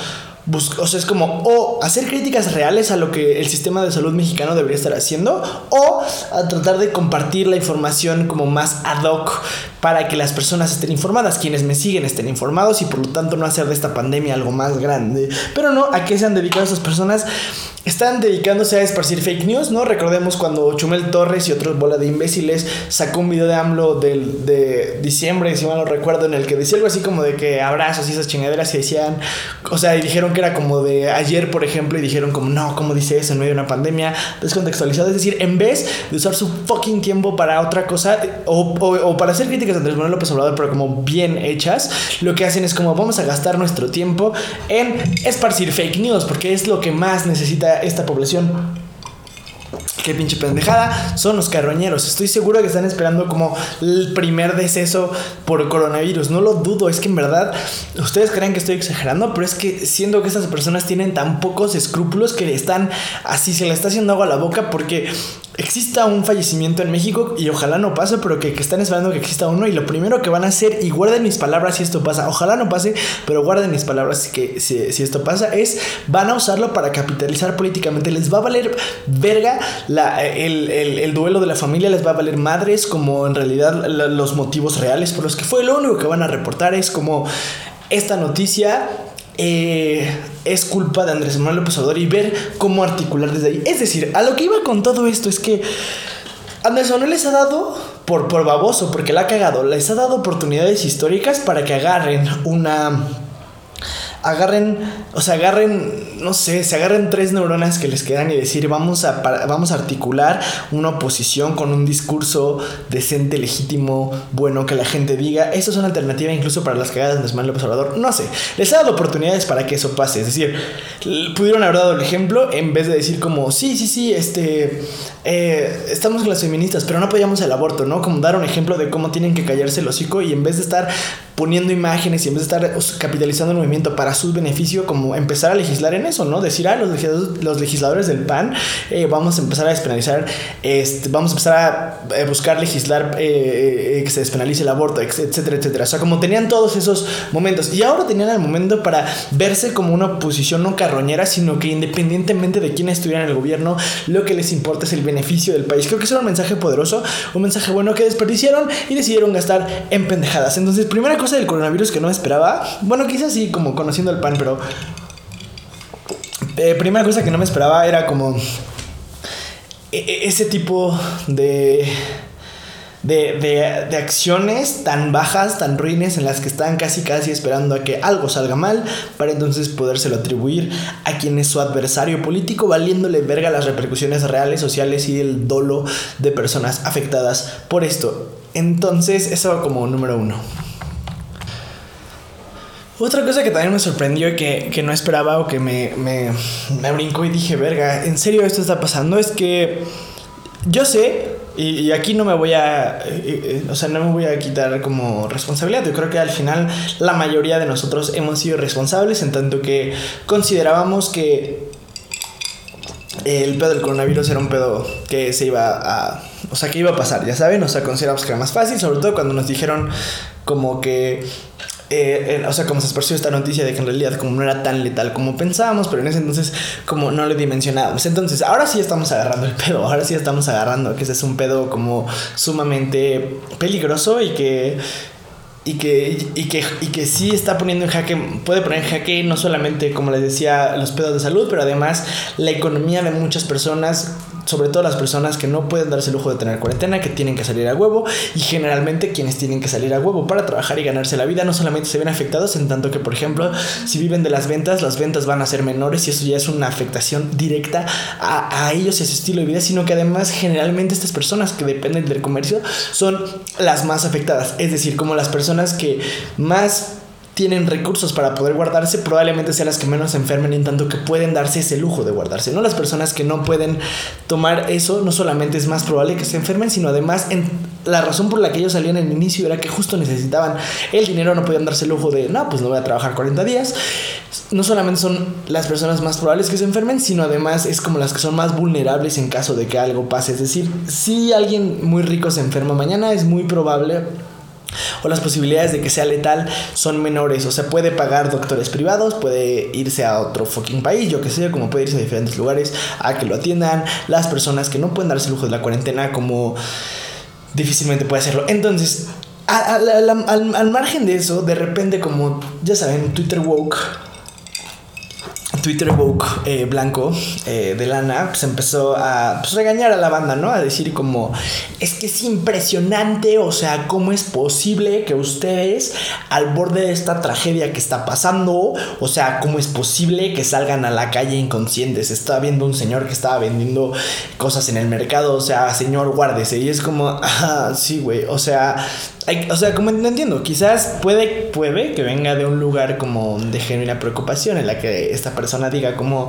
o 0.53 0.87
sea, 0.87 0.99
es 0.99 1.07
como 1.07 1.43
o 1.45 1.83
hacer 1.83 2.07
críticas 2.07 2.53
reales 2.53 2.91
a 2.91 2.97
lo 2.97 3.11
que 3.11 3.41
el 3.41 3.49
sistema 3.49 3.85
de 3.85 3.93
salud 3.93 4.13
mexicano 4.13 4.55
debería 4.55 4.77
estar 4.77 4.93
haciendo 4.95 5.43
o 5.71 6.03
a 6.33 6.49
tratar 6.49 6.79
de 6.79 6.93
compartir 6.93 7.47
la 7.47 7.57
información 7.57 8.27
como 8.27 8.47
más 8.47 8.81
ad 8.85 9.05
hoc 9.05 9.43
para 9.81 10.09
que 10.09 10.17
las 10.17 10.33
personas 10.33 10.73
estén 10.73 10.93
informadas, 10.93 11.39
quienes 11.39 11.63
me 11.63 11.75
siguen 11.75 12.05
estén 12.05 12.29
informados 12.29 12.83
y 12.83 12.85
por 12.85 12.99
lo 12.99 13.09
tanto 13.09 13.37
no 13.37 13.47
hacer 13.47 13.67
de 13.67 13.75
esta 13.75 13.95
pandemia 13.95 14.35
algo 14.35 14.53
más 14.53 14.79
grande. 14.79 15.29
Pero 15.55 15.73
no, 15.73 15.87
¿a 15.93 16.05
qué 16.05 16.19
se 16.19 16.27
han 16.27 16.35
dedicado 16.35 16.65
esas 16.65 16.81
personas? 16.81 17.25
Están 17.87 18.21
dedicándose 18.21 18.77
a 18.77 18.83
esparcir 18.83 19.23
fake 19.23 19.47
news, 19.47 19.71
¿no? 19.71 19.87
Recordemos 19.87 20.37
cuando 20.37 20.77
Chumel 20.77 21.11
Torres 21.11 21.49
y 21.49 21.53
otros 21.53 21.79
bola 21.79 21.97
de 21.97 22.07
imbéciles 22.07 22.67
sacó 22.89 23.21
un 23.21 23.31
video 23.31 23.47
de 23.47 23.55
AMLO 23.55 23.95
del, 23.95 24.45
de 24.45 25.01
diciembre, 25.03 25.57
si 25.57 25.65
mal 25.65 25.79
no 25.79 25.87
recuerdo, 25.87 26.27
en 26.27 26.35
el 26.35 26.47
que 26.47 26.57
decía 26.57 26.77
algo 26.77 26.89
así 26.89 27.01
como 27.01 27.23
de 27.23 27.37
que 27.37 27.63
abrazos 27.63 28.07
y 28.09 28.13
esas 28.13 28.27
chingaderas 28.27 28.75
y 28.75 28.79
decían, 28.79 29.17
o 29.71 29.79
sea, 29.79 29.97
y 29.97 30.03
dijeron 30.03 30.30
que 30.33 30.41
era 30.41 30.55
como 30.55 30.83
de 30.83 31.11
ayer, 31.11 31.51
por 31.51 31.65
ejemplo, 31.65 31.99
y 31.99 32.03
dijeron 32.03 32.33
como, 32.33 32.49
no, 32.49 32.75
¿cómo 32.77 32.95
dice 32.95 33.19
eso 33.19 33.33
en 33.33 33.41
medio 33.41 33.55
de 33.55 33.61
una 33.61 33.67
pandemia? 33.67 34.15
Descontextualizado, 34.41 35.09
es 35.09 35.15
decir, 35.15 35.37
en 35.41 35.59
vez 35.59 35.89
de 36.11 36.17
usar 36.17 36.35
su 36.35 36.49
fucking 36.49 37.01
tiempo 37.01 37.37
para 37.37 37.61
otra 37.61 37.87
cosa 37.87 38.19
o, 38.47 38.75
o 38.81 39.17
para 39.17 39.33
hacer 39.33 39.47
críticas 39.47 39.77
a 39.77 39.79
Andrés 39.79 39.97
Manuel 39.97 40.13
López 40.13 40.31
Obrador, 40.31 40.55
pero 40.55 40.71
como 40.71 41.03
bien 41.03 41.39
hechas, 41.39 41.91
lo 42.21 42.35
que 42.35 42.45
hacen 42.45 42.65
es 42.65 42.75
como 42.75 42.95
vamos 42.95 43.19
a 43.19 43.25
gastar 43.25 43.59
nuestro 43.59 43.91
tiempo 43.91 44.33
en 44.69 45.01
esparcir 45.25 45.73
fake 45.73 45.99
news, 45.99 46.25
porque 46.25 46.53
es 46.53 46.67
lo 46.67 46.81
que 46.81 46.93
más 46.93 47.27
necesita 47.27 47.81
esta 47.81 48.07
población. 48.07 48.80
Qué 50.03 50.15
pinche 50.15 50.37
pendejada. 50.37 51.17
Son 51.17 51.37
los 51.37 51.49
carroñeros. 51.49 52.07
Estoy 52.07 52.27
seguro 52.27 52.61
que 52.61 52.67
están 52.67 52.85
esperando 52.85 53.29
como 53.29 53.57
el 53.81 54.13
primer 54.15 54.57
deceso 54.57 55.13
por 55.45 55.69
coronavirus. 55.69 56.31
No 56.31 56.41
lo 56.41 56.55
dudo. 56.55 56.89
Es 56.89 57.01
que 57.01 57.09
en 57.09 57.15
verdad, 57.15 57.53
ustedes 57.99 58.31
creen 58.31 58.53
que 58.53 58.59
estoy 58.59 58.77
exagerando, 58.77 59.35
pero 59.35 59.45
es 59.45 59.55
que 59.55 59.87
siendo 59.87 60.23
que 60.23 60.29
estas 60.29 60.47
personas 60.47 60.87
tienen 60.87 61.15
tan 61.15 61.41
pocos 61.41 61.75
escrúpulos 61.75 62.33
que 62.33 62.47
le 62.47 62.55
están 62.55 62.91
así, 63.25 63.53
se 63.53 63.67
le 63.67 63.73
está 63.73 63.89
haciendo 63.89 64.13
agua 64.15 64.27
a 64.27 64.29
la 64.29 64.37
boca 64.37 64.71
porque 64.71 65.13
exista 65.61 66.07
un 66.07 66.25
fallecimiento 66.25 66.83
en 66.83 66.91
México 66.91 67.35
y 67.37 67.49
ojalá 67.49 67.79
no 67.79 67.95
pase, 67.95 68.19
pero 68.19 68.39
que, 68.39 68.49
están 68.49 68.81
esperando 68.81 69.11
que 69.11 69.19
exista 69.19 69.49
uno 69.49 69.67
y 69.67 69.73
lo 69.73 69.87
primero 69.87 70.23
que 70.23 70.31
van 70.31 70.45
a 70.45 70.49
hacer, 70.49 70.79
y 70.83 70.91
guarden 70.91 71.23
mis 71.23 71.39
palabras 71.39 71.77
si 71.77 71.83
esto 71.83 72.03
pasa, 72.03 72.29
ojalá 72.29 72.57
no 72.57 72.69
pase, 72.69 72.95
pero 73.27 73.45
guarden 73.45 73.71
mis 73.71 73.85
palabras 73.85 74.29
que 74.29 74.61
si, 74.61 74.93
si 74.93 75.03
esto 75.03 75.25
pasa, 75.25 75.55
es 75.55 75.81
van 76.07 76.31
a 76.31 76.35
usarlo 76.35 76.73
para 76.73 76.93
capitalizar 76.93 77.57
políticamente, 77.57 78.11
les 78.11 78.33
va 78.33 78.39
a 78.39 78.43
valer 78.43 78.77
verga 79.07 79.61
la, 79.89 80.25
el, 80.25 80.71
el, 80.71 81.15
duelo 81.15 81.41
de 81.41 81.47
la 81.47 81.55
familia, 81.55 81.91
les 81.91 82.05
va 82.07 82.11
a 82.11 82.15
valer 82.15 82.37
madres 82.37 82.87
como 82.87 83.27
en 83.27 83.35
realidad 83.35 83.87
los 83.87 84.35
motivos 84.35 84.81
reales 84.81 85.13
por 85.13 85.25
los 85.25 85.37
que 85.37 85.45
fue, 85.45 85.65
lo 85.65 85.79
único 85.79 85.99
que 85.99 86.07
van 86.07 86.23
a 86.23 86.27
reportar 86.27 86.75
es 86.75 86.91
como 86.91 87.27
esta 87.91 88.17
noticia 88.17 88.89
eh, 89.39 90.11
es 90.45 90.65
culpa 90.65 91.05
de 91.07 91.13
Andrés 91.13 91.39
Manuel 91.39 91.57
López 91.57 91.79
Obrador 91.79 91.99
y 91.99 92.07
ver 92.07 92.35
cómo 92.59 92.85
articular 92.85 93.31
desde 93.33 93.49
ahí. 93.49 93.63
Es 93.67 93.81
decir, 93.81 94.11
a 94.15 94.23
lo 94.23 94.37
que 94.37 94.45
iba 94.45 94.57
con 94.65 94.83
todo 94.83 95.07
esto 95.07 95.29
es 95.29 95.39
que 95.39 95.63
Andrés 96.63 96.91
Manuel 96.91 97.11
les 97.11 97.25
ha 97.27 97.31
dado, 97.31 97.77
por, 98.05 98.29
por 98.29 98.45
baboso, 98.45 98.91
porque 98.91 99.13
la 99.13 99.23
ha 99.23 99.27
cagado, 99.27 99.65
les 99.65 99.89
ha 99.91 99.95
dado 99.95 100.17
oportunidades 100.17 100.85
históricas 100.85 101.41
para 101.41 101.65
que 101.65 101.75
agarren 101.75 102.29
una 102.45 103.07
agarren, 104.23 104.79
o 105.15 105.21
sea, 105.21 105.35
agarren, 105.35 105.93
no 106.21 106.35
sé, 106.35 106.65
se 106.65 106.77
agarren 106.77 107.11
tres 107.11 107.33
neuronas 107.33 107.79
que 107.79 107.89
les 107.89 108.03
quedan 108.03 108.31
y 108.31 108.37
decir, 108.37 108.69
vamos 108.69 109.05
a, 109.05 109.23
vamos 109.47 109.73
a 109.73 109.75
articular 109.75 110.41
una 110.71 110.91
oposición 110.91 111.57
con 111.57 111.73
un 111.73 111.87
discurso 111.87 112.59
decente, 112.91 113.39
legítimo, 113.39 114.13
bueno, 114.33 114.67
que 114.67 114.75
la 114.75 114.85
gente 114.85 115.17
diga. 115.17 115.53
Eso 115.53 115.71
es 115.71 115.77
una 115.77 115.87
alternativa 115.87 116.33
incluso 116.33 116.63
para 116.65 116.77
las 116.77 116.91
cagadas 116.91 117.23
de 117.23 117.29
Manuel 117.35 117.59
López 117.59 117.97
No 117.97 118.13
sé, 118.13 118.25
les 118.57 118.73
ha 118.73 118.79
dado 118.79 118.93
oportunidades 118.93 119.47
para 119.47 119.67
que 119.67 119.77
eso 119.77 119.97
pase. 119.97 120.21
Es 120.21 120.27
decir, 120.27 120.57
pudieron 121.37 121.63
haber 121.63 121.77
dado 121.77 121.93
el 121.93 122.01
ejemplo 122.01 122.53
en 122.53 122.73
vez 122.73 122.87
de 122.87 122.95
decir 122.95 123.21
como, 123.21 123.51
sí, 123.51 123.77
sí, 123.77 123.87
sí, 123.87 124.13
este, 124.13 124.83
eh, 125.25 125.87
estamos 125.91 126.23
con 126.23 126.31
las 126.31 126.41
feministas, 126.41 126.85
pero 126.85 126.99
no 126.99 127.07
apoyamos 127.07 127.41
el 127.41 127.53
aborto, 127.53 127.85
¿no? 127.85 128.03
Como 128.03 128.21
dar 128.21 128.37
un 128.37 128.45
ejemplo 128.45 128.77
de 128.77 128.91
cómo 128.91 129.11
tienen 129.11 129.35
que 129.35 129.45
callarse 129.45 129.81
el 129.81 129.89
hocico 129.89 130.23
y 130.23 130.33
en 130.33 130.43
vez 130.43 130.57
de 130.57 130.63
estar 130.63 130.89
poniendo 131.35 131.73
imágenes 131.73 132.27
y 132.27 132.29
en 132.29 132.35
vez 132.35 132.49
de 132.49 132.57
estar 132.57 132.79
capitalizando 132.99 133.53
el 133.53 133.59
movimiento 133.59 133.97
para 133.97 134.10
su 134.15 134.33
beneficio, 134.33 134.87
como 134.87 135.15
empezar 135.15 135.53
a 135.53 135.55
legislar 135.55 135.95
en 135.95 136.07
eso, 136.07 136.25
¿no? 136.25 136.41
Decir, 136.41 136.69
a 136.69 136.77
los 136.77 136.89
legisladores, 136.89 137.45
los 137.45 137.61
legisladores 137.61 138.07
del 138.07 138.21
PAN, 138.21 138.55
eh, 138.91 139.07
vamos 139.07 139.39
a 139.39 139.43
empezar 139.43 139.67
a 139.67 139.71
despenalizar, 139.71 140.27
este, 140.63 141.09
vamos 141.09 141.31
a 141.31 141.35
empezar 141.35 141.57
a 141.57 142.17
eh, 142.17 142.25
buscar 142.27 142.61
legislar 142.61 143.17
eh, 143.19 144.03
que 144.05 144.11
se 144.11 144.21
despenalice 144.21 144.63
el 144.63 144.69
aborto, 144.69 145.01
etcétera, 145.01 145.57
etcétera. 145.57 145.85
O 145.85 145.87
sea, 145.87 145.99
como 145.99 146.21
tenían 146.21 146.49
todos 146.49 146.77
esos 146.77 147.07
momentos 147.33 147.73
y 147.75 147.83
ahora 147.83 148.07
tenían 148.07 148.29
el 148.31 148.39
momento 148.39 148.83
para 148.83 149.07
verse 149.33 149.73
como 149.73 149.95
una 149.95 150.07
oposición 150.07 150.63
no 150.63 150.77
carroñera, 150.77 151.27
sino 151.27 151.59
que 151.59 151.69
independientemente 151.69 152.61
de 152.61 152.75
quién 152.75 152.89
estuviera 152.89 153.23
en 153.23 153.29
el 153.29 153.35
gobierno, 153.35 153.77
lo 154.07 154.25
que 154.25 154.35
les 154.35 154.53
importa 154.53 154.87
es 154.87 154.93
el 154.93 155.03
beneficio 155.03 155.53
del 155.53 155.65
país. 155.65 155.87
Creo 155.87 155.99
que 155.99 156.07
era 156.07 156.19
un 156.19 156.27
mensaje 156.27 156.57
poderoso, 156.57 157.03
un 157.35 157.43
mensaje 157.43 157.71
bueno 157.73 157.95
que 157.95 158.05
desperdiciaron 158.05 158.69
y 158.89 158.95
decidieron 158.95 159.33
gastar 159.33 159.87
en 159.91 160.09
pendejadas. 160.09 160.57
Entonces, 160.57 160.87
primera 160.87 161.17
cosa 161.19 161.37
del 161.37 161.47
coronavirus 161.47 161.91
que 161.91 162.01
no 162.01 162.11
esperaba, 162.11 162.67
bueno, 162.83 163.07
quizás 163.07 163.33
sí, 163.33 163.51
como 163.51 163.75
conociendo 163.75 164.00
el 164.09 164.21
pan, 164.21 164.35
pero... 164.39 164.59
Eh, 166.57 166.75
primera 166.79 167.05
cosa 167.05 167.23
que 167.23 167.31
no 167.31 167.39
me 167.39 167.45
esperaba 167.45 167.87
era 167.87 168.07
como... 168.07 168.37
E, 169.93 169.99
e, 169.99 170.29
ese 170.29 170.45
tipo 170.45 170.99
de 171.27 171.85
de, 173.03 173.87
de, 173.91 173.97
acciones 173.97 174.85
tan 174.85 175.11
bajas, 175.13 175.59
tan 175.59 175.79
ruines, 175.79 176.19
en 176.19 176.25
las 176.25 176.41
que 176.41 176.49
están 176.49 176.77
casi 176.77 177.03
casi 177.03 177.31
esperando 177.31 177.75
a 177.75 177.83
que 177.83 178.01
algo 178.03 178.29
salga 178.29 178.57
mal, 178.57 178.85
para 179.17 179.33
entonces 179.33 179.69
podérselo 179.69 180.17
atribuir 180.17 180.71
a 181.05 181.19
quien 181.19 181.39
es 181.39 181.47
su 181.47 181.61
adversario 181.61 182.23
político, 182.23 182.69
valiéndole 182.69 183.23
verga 183.23 183.51
las 183.51 183.65
repercusiones 183.65 184.23
reales, 184.25 184.61
sociales 184.61 185.09
y 185.09 185.21
el 185.21 185.49
dolo 185.49 185.85
de 186.19 186.33
personas 186.33 186.83
afectadas 186.85 187.53
por 187.69 187.85
esto. 187.85 188.33
Entonces, 188.53 189.31
eso 189.31 189.63
como 189.63 189.87
número 189.87 190.17
uno. 190.17 190.37
Otra 193.01 193.25
cosa 193.25 193.43
que 193.43 193.51
también 193.51 193.73
me 193.73 193.79
sorprendió 193.79 194.37
que, 194.37 194.71
que 194.73 194.83
no 194.83 194.93
esperaba 194.93 195.39
o 195.39 195.47
que 195.47 195.59
me, 195.59 195.95
me, 195.97 196.31
me 196.83 196.93
brincó 196.93 197.25
y 197.25 197.31
dije, 197.31 197.57
verga, 197.57 198.05
¿en 198.05 198.19
serio 198.19 198.45
esto 198.45 198.61
está 198.61 198.79
pasando? 198.79 199.19
Es 199.19 199.33
que 199.33 199.85
yo 200.67 200.85
sé 200.85 201.41
y, 201.57 201.93
aquí 201.93 202.15
no 202.15 202.25
me 202.25 202.35
voy 202.35 202.53
a, 202.53 202.99
eh, 203.01 203.03
eh, 203.07 203.67
o 203.71 203.75
sea, 203.75 203.89
no 203.89 204.05
me 204.05 204.13
voy 204.13 204.25
a 204.25 204.39
quitar 204.39 204.81
como 204.81 205.29
responsabilidad. 205.29 205.85
Yo 205.85 205.93
creo 205.93 206.11
que 206.11 206.19
al 206.19 206.31
final 206.31 206.69
la 206.99 207.13
mayoría 207.15 207.59
de 207.59 207.67
nosotros 207.67 208.13
hemos 208.15 208.39
sido 208.39 208.57
responsables 208.57 209.23
en 209.23 209.33
tanto 209.33 209.61
que 209.61 209.95
considerábamos 210.27 211.09
que 211.09 211.71
el 213.25 213.57
pedo 213.59 213.71
del 213.71 213.81
coronavirus 213.81 214.29
era 214.31 214.39
un 214.39 214.49
pedo 214.49 214.87
que 215.09 215.33
se 215.33 215.47
iba 215.47 215.81
a, 215.83 216.23
o 216.51 216.57
sea, 216.57 216.71
que 216.71 216.79
iba 216.79 216.91
a 216.91 216.97
pasar, 216.97 217.27
ya 217.27 217.35
saben, 217.35 217.63
o 217.63 217.69
sea, 217.69 217.83
consideramos 217.83 218.23
que 218.23 218.29
era 218.29 218.39
más 218.39 218.53
fácil, 218.53 218.79
sobre 218.79 219.01
todo 219.01 219.15
cuando 219.15 219.35
nos 219.35 219.47
dijeron 219.47 219.91
como 220.45 220.81
que 220.81 221.27
eh, 221.93 222.45
o 222.47 222.53
sea, 222.53 222.67
como 222.67 222.81
se 222.81 222.87
esparció 222.87 223.17
esta 223.17 223.31
noticia 223.33 223.65
de 223.65 223.73
que 223.73 223.79
en 223.79 223.87
realidad 223.87 224.17
como 224.17 224.31
no 224.31 224.43
era 224.43 224.63
tan 224.63 224.85
letal 224.85 225.13
como 225.13 225.37
pensábamos, 225.37 225.89
pero 225.89 226.03
en 226.03 226.09
ese 226.09 226.19
entonces 226.19 226.53
como 226.87 227.11
no 227.11 227.27
lo 227.27 227.35
dimensionábamos. 227.35 228.07
Entonces, 228.07 228.43
ahora 228.43 228.67
sí 228.69 228.79
estamos 228.79 229.11
agarrando 229.11 229.47
el 229.47 229.53
pedo, 229.53 229.85
ahora 229.85 230.05
sí 230.05 230.15
estamos 230.15 230.49
agarrando 230.49 230.95
que 230.95 231.03
ese 231.03 231.13
es 231.13 231.23
un 231.25 231.37
pedo 231.37 231.69
como 231.69 232.07
sumamente 232.37 233.41
peligroso 233.59 234.21
y 234.21 234.31
que 234.31 234.79
y 235.63 235.75
que, 235.75 236.27
y, 236.35 236.49
que, 236.49 236.65
y 236.81 236.87
que 236.87 237.05
sí 237.05 237.31
está 237.31 237.59
poniendo 237.59 237.85
en 237.85 237.91
jaque, 237.91 238.17
puede 238.45 238.63
poner 238.63 238.83
en 238.83 238.89
jaque 238.89 239.23
no 239.25 239.37
solamente, 239.37 239.93
como 239.93 240.11
les 240.11 240.23
decía, 240.23 240.77
los 240.77 240.93
pedos 240.93 241.13
de 241.13 241.21
salud, 241.21 241.49
pero 241.51 241.63
además 241.63 242.05
la 242.39 242.51
economía 242.51 243.03
de 243.03 243.11
muchas 243.11 243.45
personas 243.45 244.15
sobre 244.45 244.69
todo 244.69 244.83
las 244.83 244.97
personas 244.97 245.37
que 245.37 245.47
no 245.47 245.69
pueden 245.69 245.91
darse 245.91 246.11
el 246.11 246.15
lujo 246.15 246.31
de 246.31 246.39
tener 246.39 246.59
cuarentena, 246.59 247.01
que 247.01 247.11
tienen 247.11 247.37
que 247.37 247.45
salir 247.45 247.69
a 247.69 247.75
huevo 247.75 248.05
y 248.35 248.41
generalmente 248.41 249.13
quienes 249.13 249.37
tienen 249.39 249.61
que 249.61 249.69
salir 249.69 249.95
a 249.95 250.01
huevo 250.01 250.27
para 250.27 250.47
trabajar 250.47 250.79
y 250.79 250.85
ganarse 250.85 251.17
la 251.17 251.27
vida 251.27 251.45
no 251.45 251.53
solamente 251.53 251.89
se 251.89 251.99
ven 251.99 252.09
afectados 252.09 252.57
en 252.57 252.69
tanto 252.69 252.91
que 252.91 252.99
por 252.99 253.13
ejemplo 253.13 253.53
si 253.87 253.99
viven 253.99 254.23
de 254.23 254.31
las 254.31 254.47
ventas 254.47 254.83
las 254.83 254.99
ventas 254.99 255.27
van 255.27 255.43
a 255.43 255.47
ser 255.47 255.63
menores 255.63 256.07
y 256.07 256.11
eso 256.11 256.25
ya 256.25 256.37
es 256.37 256.49
una 256.49 256.69
afectación 256.69 257.37
directa 257.37 257.87
a, 258.21 258.67
a 258.67 258.73
ellos 258.73 259.01
y 259.01 259.05
a 259.05 259.07
su 259.07 259.13
estilo 259.13 259.41
de 259.41 259.47
vida 259.47 259.61
sino 259.61 259.85
que 259.85 259.93
además 259.93 260.31
generalmente 260.31 260.95
estas 260.95 261.13
personas 261.13 261.53
que 261.53 261.65
dependen 261.65 262.07
del 262.07 262.21
comercio 262.21 262.61
son 262.93 263.25
las 263.59 263.85
más 263.85 264.05
afectadas. 264.05 264.55
Es 264.59 264.71
decir 264.71 264.97
como 264.97 265.15
las 265.15 265.29
personas 265.29 265.75
que 265.75 266.01
más 266.37 267.00
tienen 267.41 267.69
recursos 267.69 268.13
para 268.13 268.35
poder 268.35 268.53
guardarse, 268.53 268.99
probablemente 268.99 269.55
sean 269.55 269.65
las 269.65 269.79
que 269.79 269.87
menos 269.87 270.11
se 270.11 270.19
enfermen 270.19 270.53
en 270.53 270.63
tanto 270.63 270.89
que 270.89 270.99
pueden 270.99 271.33
darse 271.33 271.61
ese 271.61 271.79
lujo 271.79 272.05
de 272.05 272.11
guardarse. 272.11 272.53
No 272.53 272.61
las 272.61 272.75
personas 272.75 273.15
que 273.15 273.25
no 273.25 273.45
pueden 273.45 273.79
tomar 274.27 274.71
eso, 274.71 275.01
no 275.07 275.11
solamente 275.11 275.57
es 275.57 275.67
más 275.67 275.85
probable 275.85 276.17
que 276.17 276.27
se 276.27 276.37
enfermen, 276.37 276.71
sino 276.71 276.91
además 276.91 277.29
la 277.87 278.03
razón 278.03 278.29
por 278.29 278.41
la 278.41 278.53
que 278.53 278.59
ellos 278.59 278.75
salían 278.75 278.99
en 278.99 279.07
el 279.07 279.13
inicio 279.15 279.47
era 279.47 279.59
que 279.59 279.69
justo 279.69 279.97
necesitaban 279.97 280.57
el 280.93 281.07
dinero, 281.07 281.35
no 281.35 281.47
podían 281.47 281.65
darse 281.65 281.87
el 281.87 281.89
lujo 281.89 282.11
de, 282.11 282.29
no, 282.29 282.47
pues 282.51 282.61
no 282.61 282.69
voy 282.69 282.77
a 282.77 282.85
trabajar 282.85 283.15
40 283.15 283.43
días. 283.43 283.75
No 284.51 284.63
solamente 284.63 285.01
son 285.01 285.35
las 285.49 285.67
personas 285.67 286.03
más 286.03 286.19
probables 286.19 286.51
que 286.51 286.59
se 286.59 286.65
enfermen, 286.65 287.01
sino 287.01 287.23
además 287.23 287.65
es 287.65 287.81
como 287.81 287.99
las 287.99 288.13
que 288.13 288.19
son 288.19 288.37
más 288.37 288.55
vulnerables 288.55 289.17
en 289.17 289.31
caso 289.31 289.55
de 289.55 289.67
que 289.67 289.79
algo 289.79 290.11
pase. 290.11 290.33
Es 290.33 290.41
decir, 290.41 290.71
si 290.89 291.33
alguien 291.33 291.89
muy 291.89 292.03
rico 292.03 292.31
se 292.31 292.41
enferma 292.41 292.75
mañana, 292.75 293.15
es 293.15 293.25
muy 293.25 293.45
probable 293.45 294.03
o 295.03 295.09
las 295.09 295.21
posibilidades 295.21 295.73
de 295.73 295.81
que 295.81 295.91
sea 295.91 296.05
letal 296.05 296.49
son 296.75 297.03
menores. 297.03 297.47
O 297.47 297.51
sea, 297.51 297.69
puede 297.69 297.91
pagar 297.91 298.31
doctores 298.31 298.69
privados, 298.69 299.15
puede 299.15 299.71
irse 299.73 300.05
a 300.05 300.21
otro 300.21 300.47
fucking 300.47 300.83
país, 300.83 301.11
yo 301.11 301.21
que 301.21 301.31
sé, 301.31 301.51
como 301.51 301.71
puede 301.71 301.85
irse 301.85 301.97
a 301.97 302.01
diferentes 302.01 302.37
lugares 302.37 302.73
a 302.99 303.19
que 303.19 303.27
lo 303.27 303.35
atiendan. 303.35 303.85
Las 304.09 304.27
personas 304.27 304.69
que 304.69 304.79
no 304.79 304.95
pueden 304.95 305.09
darse 305.09 305.27
el 305.27 305.35
lujo 305.35 305.47
de 305.47 305.53
la 305.53 305.63
cuarentena, 305.63 306.13
como 306.13 306.55
difícilmente 307.55 308.05
puede 308.05 308.23
hacerlo. 308.23 308.45
Entonces, 308.49 309.09
al, 309.47 310.71
margen 310.71 311.07
de 311.07 311.17
eso, 311.17 311.43
de 311.43 311.55
repente, 311.55 312.01
como 312.01 312.41
ya 312.63 312.77
saben, 312.77 313.13
Twitter 313.15 313.41
woke 313.41 313.77
Twitter 315.63 315.91
woke 315.91 316.25
eh, 316.45 316.65
blanco 316.65 317.13
eh, 317.47 317.75
de 317.77 317.87
lana 317.87 318.29
pues 318.29 318.43
empezó 318.43 318.97
a 318.97 319.41
pues, 319.41 319.55
regañar 319.55 319.93
a 319.93 319.97
la 319.97 320.09
banda, 320.09 320.37
¿no? 320.37 320.51
A 320.51 320.61
decir 320.61 320.93
como, 320.93 321.33
es 321.81 321.95
que 321.95 322.07
es 322.07 322.23
impresionante, 322.23 323.39
o 323.39 323.53
sea, 323.53 323.87
¿cómo 323.89 324.13
es 324.13 324.25
posible 324.25 325.05
que 325.05 325.15
ustedes 325.15 325.95
al 326.29 326.55
borde 326.55 326.83
de 326.83 326.93
esta 326.93 327.21
tragedia 327.21 327.73
que 327.73 327.79
está 327.79 328.05
pasando, 328.05 328.75
o 329.01 329.09
sea, 329.09 329.41
¿cómo 329.41 329.59
es 329.59 329.67
posible 329.67 330.35
que 330.35 330.45
salgan 330.45 330.85
a 330.85 330.91
la 330.91 331.11
calle 331.11 331.37
inconscientes? 331.37 332.11
Estaba 332.11 332.41
viendo 332.41 332.65
un 332.65 332.75
señor 332.75 333.07
que 333.07 333.13
estaba 333.13 333.39
vendiendo 333.39 333.93
cosas 334.39 334.69
en 334.69 334.77
el 334.77 334.89
mercado, 334.89 335.35
o 335.35 335.41
sea, 335.41 335.73
señor, 335.75 336.15
guárdese. 336.15 336.59
Y 336.59 336.69
es 336.69 336.81
como, 336.83 337.09
ah, 337.23 337.73
sí, 337.77 338.01
güey, 338.01 338.25
o 338.25 338.39
sea, 338.39 338.77
o 339.51 339.57
sea, 339.57 339.75
como 339.75 339.91
no 339.91 340.09
entiendo, 340.09 340.43
quizás 340.43 340.99
puede, 341.03 341.27
puede 341.53 341.93
que 341.95 342.03
venga 342.03 342.35
de 342.35 342.47
un 342.47 342.61
lugar 342.61 342.99
como 342.99 343.39
de 343.39 343.61
genuina 343.61 343.99
preocupación 343.99 344.57
en 344.59 344.67
la 344.67 344.79
que 344.79 345.13
esta 345.13 345.35
persona 345.35 345.71
diga 345.71 345.97
como... 345.97 346.29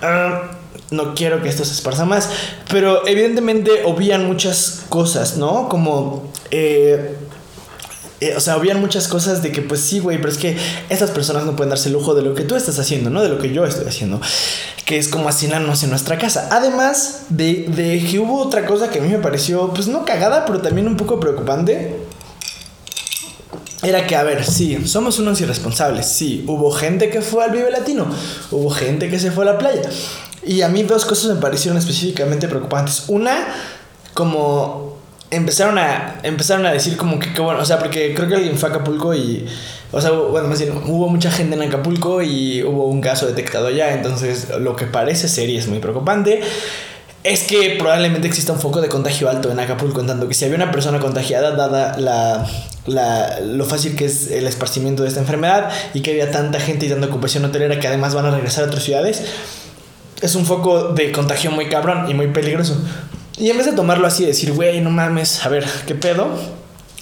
Ah, 0.00 0.50
no 0.90 1.14
quiero 1.14 1.42
que 1.42 1.48
esto 1.48 1.64
se 1.64 1.72
esparza 1.72 2.04
más. 2.04 2.28
Pero 2.68 3.06
evidentemente 3.06 3.82
obvían 3.84 4.26
muchas 4.26 4.82
cosas, 4.88 5.36
¿no? 5.36 5.68
Como... 5.68 6.30
Eh, 6.50 7.16
eh, 8.20 8.34
o 8.36 8.40
sea, 8.40 8.56
obvían 8.56 8.80
muchas 8.80 9.08
cosas 9.08 9.42
de 9.42 9.50
que, 9.50 9.62
pues 9.62 9.80
sí, 9.80 9.98
güey, 9.98 10.18
pero 10.18 10.28
es 10.28 10.38
que 10.38 10.56
estas 10.90 11.10
personas 11.10 11.44
no 11.44 11.56
pueden 11.56 11.70
darse 11.70 11.88
el 11.88 11.94
lujo 11.94 12.14
de 12.14 12.22
lo 12.22 12.34
que 12.34 12.44
tú 12.44 12.54
estás 12.54 12.78
haciendo, 12.78 13.10
¿no? 13.10 13.20
De 13.20 13.28
lo 13.28 13.38
que 13.38 13.52
yo 13.52 13.64
estoy 13.64 13.88
haciendo. 13.88 14.20
Que 14.84 14.96
es 14.98 15.08
como 15.08 15.28
hacinarnos 15.28 15.82
en 15.82 15.90
nuestra 15.90 16.18
casa. 16.18 16.48
Además 16.52 17.22
de, 17.30 17.66
de 17.68 18.06
que 18.08 18.20
hubo 18.20 18.40
otra 18.40 18.64
cosa 18.64 18.90
que 18.90 19.00
a 19.00 19.02
mí 19.02 19.08
me 19.08 19.18
pareció, 19.18 19.74
pues 19.74 19.88
no 19.88 20.04
cagada, 20.04 20.44
pero 20.44 20.60
también 20.60 20.86
un 20.86 20.96
poco 20.96 21.18
preocupante 21.18 21.96
era 23.82 24.06
que, 24.06 24.14
a 24.14 24.22
ver, 24.22 24.44
sí, 24.44 24.86
somos 24.86 25.18
unos 25.18 25.40
irresponsables, 25.40 26.06
sí, 26.06 26.44
hubo 26.46 26.70
gente 26.70 27.10
que 27.10 27.20
fue 27.20 27.44
al 27.44 27.50
Vive 27.50 27.70
Latino, 27.70 28.06
hubo 28.50 28.70
gente 28.70 29.10
que 29.10 29.18
se 29.18 29.30
fue 29.30 29.44
a 29.44 29.52
la 29.52 29.58
playa. 29.58 29.90
Y 30.44 30.62
a 30.62 30.68
mí 30.68 30.82
dos 30.82 31.04
cosas 31.04 31.34
me 31.34 31.40
parecieron 31.40 31.78
específicamente 31.78 32.48
preocupantes. 32.48 33.04
Una, 33.08 33.46
como 34.14 34.98
empezaron 35.30 35.78
a, 35.78 36.20
empezaron 36.22 36.66
a 36.66 36.72
decir 36.72 36.96
como 36.96 37.18
que, 37.18 37.28
bueno, 37.40 37.60
o 37.60 37.64
sea, 37.64 37.78
porque 37.78 38.14
creo 38.14 38.28
que 38.28 38.34
alguien 38.36 38.56
fue 38.58 38.68
a 38.68 38.72
Acapulco 38.72 39.14
y, 39.14 39.46
o 39.90 40.00
sea, 40.00 40.10
bueno, 40.10 40.48
más 40.48 40.60
bien, 40.60 40.72
hubo 40.86 41.08
mucha 41.08 41.30
gente 41.30 41.56
en 41.56 41.62
Acapulco 41.62 42.22
y 42.22 42.62
hubo 42.62 42.86
un 42.86 43.00
caso 43.00 43.26
detectado 43.26 43.70
ya, 43.70 43.94
entonces 43.94 44.48
lo 44.60 44.76
que 44.76 44.86
parece 44.86 45.28
ser 45.28 45.48
y 45.48 45.56
es 45.56 45.68
muy 45.68 45.78
preocupante 45.78 46.42
es 47.24 47.44
que 47.44 47.76
probablemente 47.78 48.26
exista 48.26 48.52
un 48.52 48.58
foco 48.58 48.80
de 48.80 48.88
contagio 48.88 49.28
alto 49.28 49.50
en 49.50 49.60
Acapulco, 49.60 50.00
en 50.00 50.08
tanto 50.08 50.26
que 50.28 50.34
si 50.34 50.44
había 50.44 50.56
una 50.56 50.72
persona 50.72 50.98
contagiada, 50.98 51.52
dada 51.52 51.96
la, 51.98 52.46
la, 52.86 53.40
lo 53.40 53.64
fácil 53.64 53.94
que 53.94 54.06
es 54.06 54.30
el 54.30 54.46
esparcimiento 54.46 55.02
de 55.02 55.08
esta 55.08 55.20
enfermedad 55.20 55.70
y 55.94 56.00
que 56.00 56.10
había 56.10 56.30
tanta 56.30 56.58
gente 56.58 56.86
y 56.86 56.88
tanta 56.88 57.06
ocupación 57.06 57.44
hotelera 57.44 57.78
que 57.78 57.86
además 57.86 58.14
van 58.14 58.26
a 58.26 58.30
regresar 58.32 58.64
a 58.64 58.66
otras 58.66 58.82
ciudades, 58.82 59.22
es 60.20 60.34
un 60.34 60.46
foco 60.46 60.88
de 60.88 61.12
contagio 61.12 61.50
muy 61.50 61.68
cabrón 61.68 62.10
y 62.10 62.14
muy 62.14 62.28
peligroso. 62.28 62.76
Y 63.38 63.50
en 63.50 63.56
vez 63.56 63.66
de 63.66 63.72
tomarlo 63.72 64.06
así 64.06 64.24
y 64.24 64.26
decir, 64.26 64.52
güey, 64.52 64.80
no 64.80 64.90
mames, 64.90 65.44
a 65.44 65.48
ver, 65.48 65.64
¿qué 65.86 65.94
pedo? 65.94 66.28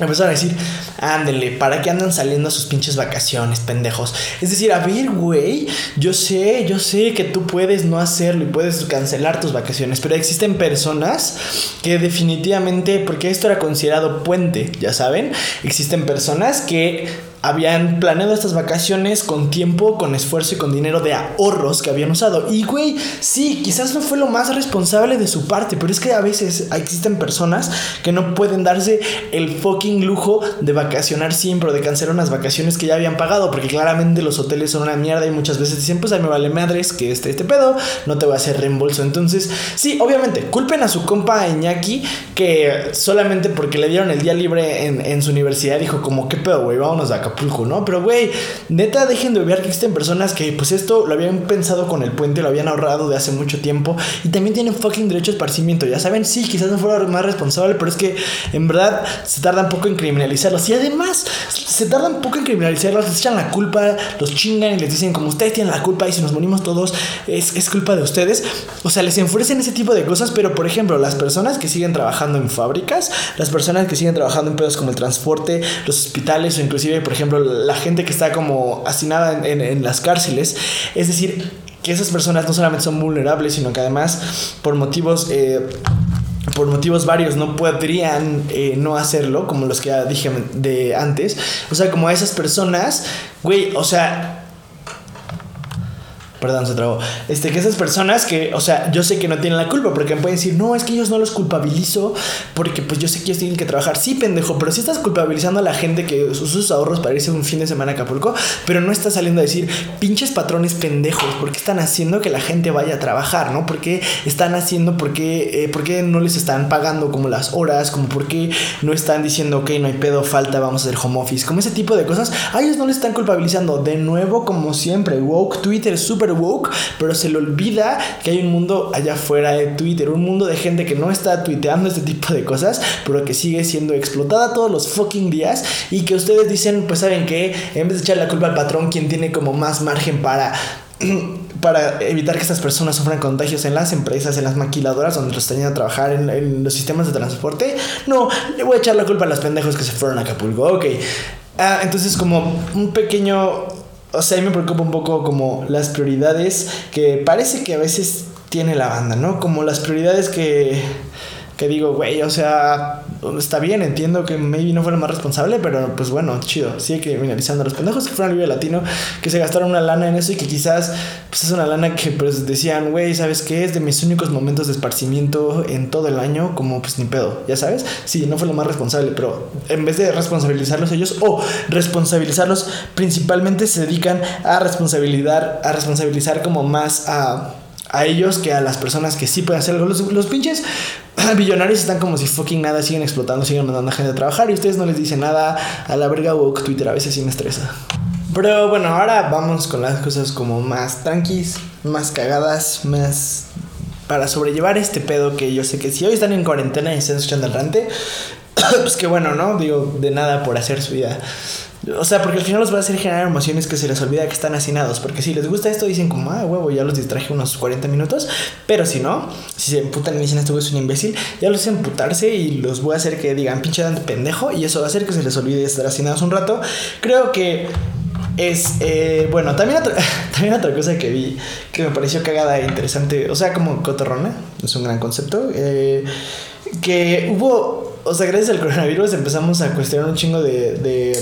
Empezaron 0.00 0.30
a 0.30 0.38
decir, 0.38 0.56
ándele, 0.98 1.52
¿para 1.52 1.82
qué 1.82 1.90
andan 1.90 2.12
saliendo 2.12 2.48
a 2.48 2.50
sus 2.50 2.66
pinches 2.66 2.96
vacaciones, 2.96 3.60
pendejos? 3.60 4.14
Es 4.40 4.50
decir, 4.50 4.72
a 4.72 4.80
ver, 4.80 5.10
güey, 5.10 5.66
yo 5.96 6.12
sé, 6.12 6.66
yo 6.68 6.78
sé 6.78 7.14
que 7.14 7.24
tú 7.24 7.46
puedes 7.46 7.84
no 7.84 7.98
hacerlo 7.98 8.44
y 8.44 8.48
puedes 8.48 8.84
cancelar 8.84 9.40
tus 9.40 9.52
vacaciones, 9.52 10.00
pero 10.00 10.14
existen 10.14 10.54
personas 10.54 11.36
que 11.82 11.98
definitivamente, 11.98 13.00
porque 13.00 13.30
esto 13.30 13.46
era 13.46 13.58
considerado 13.58 14.24
puente, 14.24 14.72
ya 14.80 14.92
saben, 14.92 15.32
existen 15.62 16.06
personas 16.06 16.62
que 16.62 17.08
habían 17.42 18.00
planeado 18.00 18.34
estas 18.34 18.54
vacaciones 18.54 19.24
con 19.24 19.50
tiempo, 19.50 19.96
con 19.96 20.14
esfuerzo 20.14 20.54
y 20.54 20.58
con 20.58 20.72
dinero 20.72 21.00
de 21.00 21.14
ahorros 21.14 21.82
que 21.82 21.90
habían 21.90 22.10
usado. 22.10 22.52
Y 22.52 22.64
güey, 22.64 22.96
sí, 23.20 23.62
quizás 23.64 23.94
no 23.94 24.00
fue 24.00 24.18
lo 24.18 24.26
más 24.26 24.54
responsable 24.54 25.16
de 25.16 25.26
su 25.26 25.46
parte, 25.46 25.76
pero 25.76 25.90
es 25.90 26.00
que 26.00 26.12
a 26.12 26.20
veces 26.20 26.68
existen 26.74 27.16
personas 27.16 27.70
que 28.02 28.12
no 28.12 28.34
pueden 28.34 28.62
darse 28.62 29.00
el 29.32 29.56
fucking 29.56 30.04
lujo 30.04 30.40
de 30.60 30.72
vacacionar 30.72 31.32
siempre 31.32 31.70
o 31.70 31.72
de 31.72 31.80
cancelar 31.80 32.14
unas 32.14 32.30
vacaciones 32.30 32.76
que 32.76 32.86
ya 32.86 32.94
habían 32.94 33.16
pagado, 33.16 33.50
porque 33.50 33.68
claramente 33.68 34.22
los 34.22 34.38
hoteles 34.38 34.70
son 34.70 34.82
una 34.82 34.96
mierda 34.96 35.26
y 35.26 35.30
muchas 35.30 35.58
veces 35.58 35.76
dicen, 35.76 35.98
pues 35.98 36.12
a 36.12 36.16
mí 36.16 36.22
me 36.22 36.28
vale 36.28 36.50
madres 36.50 36.92
que 36.92 37.10
este, 37.10 37.30
este 37.30 37.44
pedo, 37.44 37.76
no 38.06 38.18
te 38.18 38.26
voy 38.26 38.34
a 38.34 38.36
hacer 38.36 38.60
reembolso. 38.60 39.02
Entonces, 39.02 39.50
sí, 39.76 39.98
obviamente, 40.00 40.42
culpen 40.42 40.82
a 40.82 40.88
su 40.88 41.04
compa 41.04 41.48
Iñaki 41.48 42.02
que 42.34 42.90
solamente 42.92 43.48
porque 43.48 43.78
le 43.78 43.88
dieron 43.88 44.10
el 44.10 44.20
día 44.20 44.34
libre 44.34 44.86
en, 44.86 45.04
en 45.04 45.22
su 45.22 45.30
universidad 45.30 45.78
dijo 45.78 46.02
como, 46.02 46.28
¿qué 46.28 46.36
pedo, 46.36 46.64
güey? 46.64 46.78
Vámonos 46.78 47.10
a 47.10 47.20
Acapulco, 47.30 47.66
¿no? 47.66 47.84
Pero, 47.84 48.02
güey, 48.02 48.30
neta, 48.68 49.06
dejen 49.06 49.34
de 49.34 49.40
obviar 49.40 49.60
que 49.60 49.68
existen 49.68 49.94
personas 49.94 50.32
que, 50.32 50.52
pues, 50.52 50.72
esto 50.72 51.06
lo 51.06 51.14
habían 51.14 51.40
pensado 51.40 51.88
con 51.88 52.02
el 52.02 52.12
puente, 52.12 52.42
lo 52.42 52.48
habían 52.48 52.68
ahorrado 52.68 53.08
de 53.08 53.16
hace 53.16 53.32
mucho 53.32 53.60
tiempo 53.60 53.96
y 54.24 54.28
también 54.28 54.54
tienen 54.54 54.74
fucking 54.74 55.08
derecho 55.08 55.30
a 55.30 55.34
esparcimiento. 55.34 55.86
Ya 55.86 55.98
saben, 55.98 56.24
sí, 56.24 56.44
quizás 56.44 56.70
no 56.70 56.78
fuera 56.78 57.00
más 57.06 57.24
responsable, 57.24 57.74
pero 57.74 57.90
es 57.90 57.96
que 57.96 58.16
en 58.52 58.68
verdad 58.68 59.04
se 59.24 59.40
tarda 59.40 59.62
un 59.62 59.68
poco 59.68 59.88
en 59.88 59.96
criminalizarlos. 59.96 60.68
Y 60.68 60.74
además, 60.74 61.24
se 61.48 61.86
tarda 61.86 62.08
un 62.08 62.20
poco 62.20 62.38
en 62.38 62.44
criminalizarlos, 62.44 63.08
les 63.08 63.18
echan 63.18 63.36
la 63.36 63.50
culpa, 63.50 63.96
los 64.18 64.34
chingan 64.34 64.72
y 64.74 64.78
les 64.78 64.90
dicen, 64.90 65.12
como 65.12 65.28
ustedes 65.28 65.52
tienen 65.52 65.72
la 65.72 65.82
culpa 65.82 66.08
y 66.08 66.12
si 66.12 66.22
nos 66.22 66.32
morimos 66.32 66.62
todos, 66.62 66.94
es, 67.26 67.56
es 67.56 67.70
culpa 67.70 67.96
de 67.96 68.02
ustedes. 68.02 68.42
O 68.82 68.90
sea, 68.90 69.02
les 69.02 69.18
enfurecen 69.18 69.60
ese 69.60 69.72
tipo 69.72 69.94
de 69.94 70.04
cosas, 70.04 70.30
pero 70.30 70.54
por 70.54 70.66
ejemplo, 70.66 70.98
las 70.98 71.14
personas 71.14 71.58
que 71.58 71.68
siguen 71.68 71.92
trabajando 71.92 72.38
en 72.38 72.50
fábricas, 72.50 73.10
las 73.36 73.50
personas 73.50 73.86
que 73.86 73.96
siguen 73.96 74.14
trabajando 74.14 74.50
en 74.50 74.56
pedos 74.56 74.76
como 74.76 74.90
el 74.90 74.96
transporte, 74.96 75.60
los 75.86 76.06
hospitales 76.06 76.58
o 76.58 76.60
inclusive, 76.60 77.00
por 77.00 77.12
ejemplo, 77.12 77.19
ejemplo, 77.20 77.40
la 77.40 77.74
gente 77.74 78.04
que 78.04 78.12
está 78.12 78.32
como 78.32 78.82
hacinada 78.86 79.46
en, 79.46 79.82
las 79.82 80.00
cárceles. 80.00 80.56
Es 80.94 81.08
decir, 81.08 81.50
que 81.82 81.92
esas 81.92 82.08
personas 82.08 82.46
no 82.46 82.52
solamente 82.52 82.84
son 82.84 82.98
vulnerables, 83.00 83.54
sino 83.54 83.72
que 83.72 83.80
además 83.80 84.54
por 84.62 84.74
motivos... 84.74 85.28
Eh, 85.30 85.68
por 86.56 86.66
motivos 86.66 87.04
varios 87.04 87.36
no 87.36 87.54
podrían 87.54 88.44
eh, 88.48 88.74
no 88.76 88.96
hacerlo, 88.96 89.46
como 89.46 89.66
los 89.66 89.80
que 89.80 89.88
ya 89.88 90.04
dije 90.04 90.30
de 90.54 90.96
antes. 90.96 91.36
O 91.70 91.74
sea, 91.74 91.90
como 91.90 92.08
a 92.08 92.12
esas 92.12 92.30
personas, 92.30 93.04
güey, 93.42 93.72
o 93.76 93.84
sea, 93.84 94.39
perdón, 96.40 96.66
se 96.66 96.74
trabó. 96.74 96.98
Este, 97.28 97.50
que 97.50 97.58
esas 97.58 97.76
personas 97.76 98.24
que, 98.24 98.52
o 98.54 98.60
sea, 98.60 98.90
yo 98.92 99.02
sé 99.02 99.18
que 99.18 99.28
no 99.28 99.38
tienen 99.38 99.58
la 99.58 99.68
culpa, 99.68 99.92
porque 99.94 100.14
me 100.14 100.22
pueden 100.22 100.36
decir, 100.36 100.54
no, 100.54 100.74
es 100.74 100.84
que 100.84 100.94
ellos 100.94 101.10
no 101.10 101.18
los 101.18 101.30
culpabilizo, 101.30 102.14
porque 102.54 102.82
pues 102.82 102.98
yo 102.98 103.08
sé 103.08 103.18
que 103.18 103.26
ellos 103.26 103.38
tienen 103.38 103.56
que 103.56 103.66
trabajar. 103.66 103.96
Sí, 103.96 104.14
pendejo, 104.14 104.58
pero 104.58 104.72
sí 104.72 104.80
estás 104.80 104.98
culpabilizando 104.98 105.60
a 105.60 105.62
la 105.62 105.74
gente 105.74 106.06
que 106.06 106.24
usó 106.24 106.46
sus 106.46 106.70
ahorros 106.70 107.00
para 107.00 107.14
irse 107.14 107.30
un 107.30 107.44
fin 107.44 107.58
de 107.58 107.66
semana 107.66 107.92
a 107.92 107.94
Acapulco, 107.94 108.34
pero 108.66 108.80
no 108.80 108.92
estás 108.92 109.14
saliendo 109.14 109.40
a 109.40 109.42
decir, 109.42 109.68
pinches 109.98 110.30
patrones 110.30 110.74
pendejos, 110.74 111.34
¿por 111.40 111.52
qué 111.52 111.58
están 111.58 111.78
haciendo 111.78 112.20
que 112.20 112.30
la 112.30 112.40
gente 112.40 112.70
vaya 112.70 112.96
a 112.96 112.98
trabajar, 112.98 113.52
no? 113.52 113.66
¿Por 113.66 113.78
qué 113.78 114.02
están 114.24 114.54
haciendo, 114.54 114.96
por 114.96 115.12
qué, 115.12 115.64
eh, 115.64 115.68
por 115.68 115.84
qué 115.84 116.02
no 116.02 116.20
les 116.20 116.36
están 116.36 116.68
pagando 116.68 117.10
como 117.10 117.28
las 117.28 117.52
horas, 117.52 117.90
como 117.90 118.08
por 118.08 118.26
qué 118.26 118.50
no 118.82 118.92
están 118.92 119.22
diciendo, 119.22 119.58
ok, 119.58 119.70
no 119.80 119.86
hay 119.86 119.94
pedo, 119.94 120.22
falta, 120.24 120.60
vamos 120.60 120.84
a 120.84 120.88
hacer 120.88 120.98
home 121.02 121.20
office, 121.20 121.46
como 121.46 121.60
ese 121.60 121.70
tipo 121.70 121.96
de 121.96 122.06
cosas, 122.06 122.32
a 122.52 122.60
ellos 122.60 122.76
no 122.76 122.86
les 122.86 122.96
están 122.96 123.12
culpabilizando. 123.12 123.82
De 123.82 123.96
nuevo, 123.96 124.44
como 124.44 124.74
siempre, 124.74 125.20
woke, 125.20 125.62
Twitter 125.62 125.94
es 125.94 126.06
woke, 126.32 126.70
pero 126.98 127.14
se 127.14 127.28
le 127.28 127.38
olvida 127.38 127.98
que 128.22 128.30
hay 128.30 128.38
un 128.40 128.52
mundo 128.52 128.90
allá 128.94 129.14
afuera 129.14 129.52
de 129.52 129.68
Twitter, 129.68 130.10
un 130.10 130.24
mundo 130.24 130.46
de 130.46 130.56
gente 130.56 130.84
que 130.84 130.94
no 130.94 131.10
está 131.10 131.44
tuiteando 131.44 131.88
este 131.88 132.02
tipo 132.02 132.32
de 132.32 132.44
cosas, 132.44 132.80
pero 133.04 133.24
que 133.24 133.34
sigue 133.34 133.64
siendo 133.64 133.94
explotada 133.94 134.52
todos 134.52 134.70
los 134.70 134.88
fucking 134.88 135.30
días 135.30 135.64
y 135.90 136.02
que 136.02 136.14
ustedes 136.14 136.48
dicen, 136.48 136.84
pues 136.86 137.00
saben 137.00 137.26
que 137.26 137.54
en 137.74 137.88
vez 137.88 137.98
de 137.98 138.02
echar 138.02 138.16
la 138.16 138.28
culpa 138.28 138.46
al 138.46 138.54
patrón, 138.54 138.90
quien 138.90 139.08
tiene 139.08 139.32
como 139.32 139.52
más 139.52 139.82
margen 139.82 140.22
para 140.22 140.52
para 141.60 142.00
evitar 142.00 142.36
que 142.36 142.42
estas 142.42 142.60
personas 142.60 142.96
sufran 142.96 143.18
contagios 143.18 143.64
en 143.64 143.74
las 143.74 143.92
empresas, 143.92 144.36
en 144.38 144.44
las 144.44 144.56
maquiladoras 144.56 145.14
donde 145.14 145.34
los 145.34 145.46
tenían 145.46 145.72
a 145.72 145.74
trabajar, 145.74 146.12
en, 146.12 146.64
los 146.64 146.72
sistemas 146.72 147.06
de 147.06 147.12
transporte. 147.12 147.76
No, 148.06 148.28
le 148.56 148.62
voy 148.62 148.76
a 148.76 148.78
echar 148.78 148.96
la 148.96 149.04
culpa 149.04 149.24
a 149.24 149.28
los 149.28 149.40
pendejos 149.40 149.76
que 149.76 149.84
se 149.84 149.92
fueron 149.92 150.18
a 150.18 150.22
Acapulco. 150.22 150.64
Ok. 150.64 150.86
Ah, 151.58 151.80
entonces 151.82 152.16
como 152.16 152.54
un 152.74 152.92
pequeño... 152.92 153.79
O 154.12 154.22
sea, 154.22 154.38
a 154.38 154.40
mí 154.40 154.46
me 154.46 154.52
preocupa 154.52 154.82
un 154.82 154.90
poco 154.90 155.22
como 155.22 155.64
las 155.68 155.90
prioridades 155.90 156.68
que 156.90 157.22
parece 157.24 157.62
que 157.62 157.74
a 157.74 157.78
veces 157.78 158.24
tiene 158.48 158.74
la 158.74 158.88
banda, 158.88 159.16
¿no? 159.16 159.38
Como 159.38 159.62
las 159.62 159.80
prioridades 159.80 160.28
que 160.28 160.82
que 161.60 161.68
digo, 161.68 161.92
güey, 161.92 162.22
o 162.22 162.30
sea, 162.30 163.02
está 163.38 163.58
bien, 163.58 163.82
entiendo 163.82 164.24
que 164.24 164.38
maybe 164.38 164.72
no 164.72 164.82
fue 164.82 164.92
lo 164.92 164.98
más 164.98 165.10
responsable, 165.10 165.58
pero 165.62 165.94
pues 165.96 166.10
bueno, 166.10 166.40
chido, 166.40 166.80
sigue 166.80 167.00
criminalizando 167.00 167.62
a 167.62 167.64
los 167.64 167.74
pendejos 167.74 168.08
que 168.08 168.14
fueron 168.14 168.32
al 168.32 168.36
Vive 168.36 168.46
Latino, 168.46 168.82
que 169.22 169.30
se 169.30 169.38
gastaron 169.38 169.70
una 169.70 169.80
lana 169.80 170.08
en 170.08 170.16
eso 170.16 170.32
y 170.32 170.36
que 170.36 170.46
quizás 170.46 170.92
pues 171.28 171.44
es 171.44 171.50
una 171.50 171.66
lana 171.66 171.94
que 171.94 172.10
pues 172.12 172.46
decían, 172.46 172.90
güey, 172.90 173.14
¿sabes 173.14 173.42
qué? 173.42 173.64
Es 173.64 173.74
de 173.74 173.80
mis 173.80 174.02
únicos 174.02 174.30
momentos 174.30 174.66
de 174.66 174.72
esparcimiento 174.72 175.64
en 175.68 175.90
todo 175.90 176.08
el 176.08 176.18
año, 176.18 176.54
como 176.54 176.80
pues 176.80 176.98
ni 176.98 177.04
pedo, 177.04 177.42
¿ya 177.46 177.56
sabes? 177.56 177.84
Sí, 178.04 178.26
no 178.26 178.38
fue 178.38 178.48
lo 178.48 178.54
más 178.54 178.66
responsable, 178.66 179.12
pero 179.14 179.50
en 179.68 179.84
vez 179.84 179.98
de 179.98 180.12
responsabilizarlos 180.12 180.90
ellos 180.92 181.16
o 181.20 181.42
responsabilizarlos, 181.68 182.68
principalmente 182.94 183.66
se 183.66 183.82
dedican 183.82 184.20
a 184.44 184.60
responsabilizar, 184.60 185.60
a 185.62 185.72
responsabilizar 185.72 186.42
como 186.42 186.62
más 186.62 187.08
a 187.08 187.59
a 187.92 188.06
ellos 188.06 188.38
que 188.38 188.52
a 188.52 188.60
las 188.60 188.76
personas 188.76 189.16
que 189.16 189.26
sí 189.26 189.42
pueden 189.42 189.60
hacerlo. 189.60 189.86
Los, 189.86 190.00
los 190.12 190.26
pinches 190.26 190.62
billonarios 191.36 191.80
están 191.80 191.98
como 191.98 192.16
si 192.16 192.26
fucking 192.26 192.62
nada, 192.62 192.82
siguen 192.82 193.02
explotando, 193.02 193.44
siguen 193.44 193.66
mandando 193.66 193.90
a 193.90 193.94
gente 193.94 194.12
a 194.12 194.14
trabajar 194.14 194.50
y 194.50 194.54
ustedes 194.54 194.76
no 194.76 194.86
les 194.86 194.96
dicen 194.96 195.20
nada 195.20 195.56
a 195.86 195.96
la 195.96 196.08
verga 196.08 196.34
o 196.34 196.52
Twitter 196.52 196.88
a 196.88 196.92
veces 196.92 197.14
sí 197.14 197.22
me 197.22 197.30
estresa. 197.30 197.70
Pero 198.34 198.68
bueno, 198.68 198.88
ahora 198.88 199.28
vamos 199.28 199.66
con 199.66 199.82
las 199.82 200.00
cosas 200.00 200.30
como 200.30 200.60
más 200.60 201.02
tranquis, 201.02 201.56
más 201.82 202.12
cagadas, 202.12 202.84
más 202.84 203.46
para 204.06 204.28
sobrellevar 204.28 204.78
este 204.78 205.00
pedo 205.00 205.36
que 205.36 205.52
yo 205.52 205.64
sé 205.64 205.78
que 205.78 205.90
si 205.90 206.04
hoy 206.04 206.14
están 206.14 206.32
en 206.32 206.44
cuarentena 206.44 206.94
y 206.94 206.98
están 206.98 207.16
escuchando 207.16 207.48
rante, 207.48 207.88
pues 208.82 208.96
que 208.96 209.06
bueno, 209.08 209.34
¿no? 209.34 209.58
Digo, 209.58 209.96
de 210.00 210.10
nada 210.12 210.44
por 210.44 210.56
hacer 210.58 210.80
su 210.80 210.94
vida 210.94 211.18
o 211.88 212.04
sea, 212.04 212.22
porque 212.22 212.38
al 212.38 212.44
final 212.44 212.60
los 212.60 212.72
va 212.72 212.76
a 212.76 212.80
hacer 212.80 212.98
generar 212.98 213.26
emociones 213.26 213.66
que 213.66 213.76
se 213.76 213.88
les 213.88 214.00
olvida 214.02 214.26
que 214.26 214.34
están 214.34 214.54
hacinados. 214.54 215.00
Porque 215.00 215.22
si 215.22 215.32
les 215.32 215.48
gusta 215.48 215.70
esto, 215.70 215.86
dicen 215.86 216.08
como, 216.08 216.30
ah, 216.30 216.44
huevo, 216.44 216.70
ya 216.70 216.84
los 216.84 216.94
distraje 216.94 217.32
unos 217.32 217.56
40 217.56 217.88
minutos. 217.88 218.28
Pero 218.66 218.84
si 218.84 219.00
no, 219.00 219.28
si 219.56 219.70
se 219.72 219.78
emputan 219.78 220.16
y 220.16 220.18
dicen, 220.18 220.38
esto 220.38 220.56
es 220.58 220.70
un 220.72 220.78
imbécil, 220.78 221.14
ya 221.40 221.48
los 221.48 221.60
hacen 221.60 221.78
emputarse 221.78 222.34
y 222.34 222.58
los 222.58 222.82
voy 222.82 222.94
a 222.94 222.96
hacer 222.98 223.18
que 223.18 223.34
digan, 223.34 223.62
pinche 223.62 223.82
pendejo. 224.06 224.52
Y 224.52 224.64
eso 224.64 224.80
va 224.80 224.86
a 224.86 224.88
hacer 224.88 225.06
que 225.06 225.12
se 225.14 225.22
les 225.22 225.34
olvide 225.38 225.64
estar 225.64 225.86
hacinados 225.86 226.20
un 226.20 226.30
rato. 226.30 226.60
Creo 227.00 227.32
que 227.32 227.68
es, 228.36 228.74
eh, 228.80 229.28
bueno, 229.30 229.56
también 229.56 229.80
otra, 229.80 229.94
también 230.32 230.52
otra 230.52 230.74
cosa 230.74 230.98
que 230.98 231.08
vi 231.08 231.38
que 231.72 231.84
me 231.84 231.90
pareció 231.90 232.22
cagada 232.22 232.58
e 232.58 232.66
interesante. 232.66 233.30
O 233.30 233.34
sea, 233.34 233.54
como 233.54 233.82
cotorrona, 233.82 234.34
es 234.62 234.76
un 234.76 234.84
gran 234.84 234.98
concepto. 234.98 235.50
Eh, 235.54 236.04
que 236.82 237.34
hubo, 237.34 237.98
o 238.04 238.12
sea, 238.12 238.26
gracias 238.26 238.50
al 238.50 238.60
coronavirus 238.60 239.14
empezamos 239.14 239.62
a 239.62 239.74
cuestionar 239.74 240.10
un 240.10 240.14
chingo 240.14 240.42
de 240.42 241.18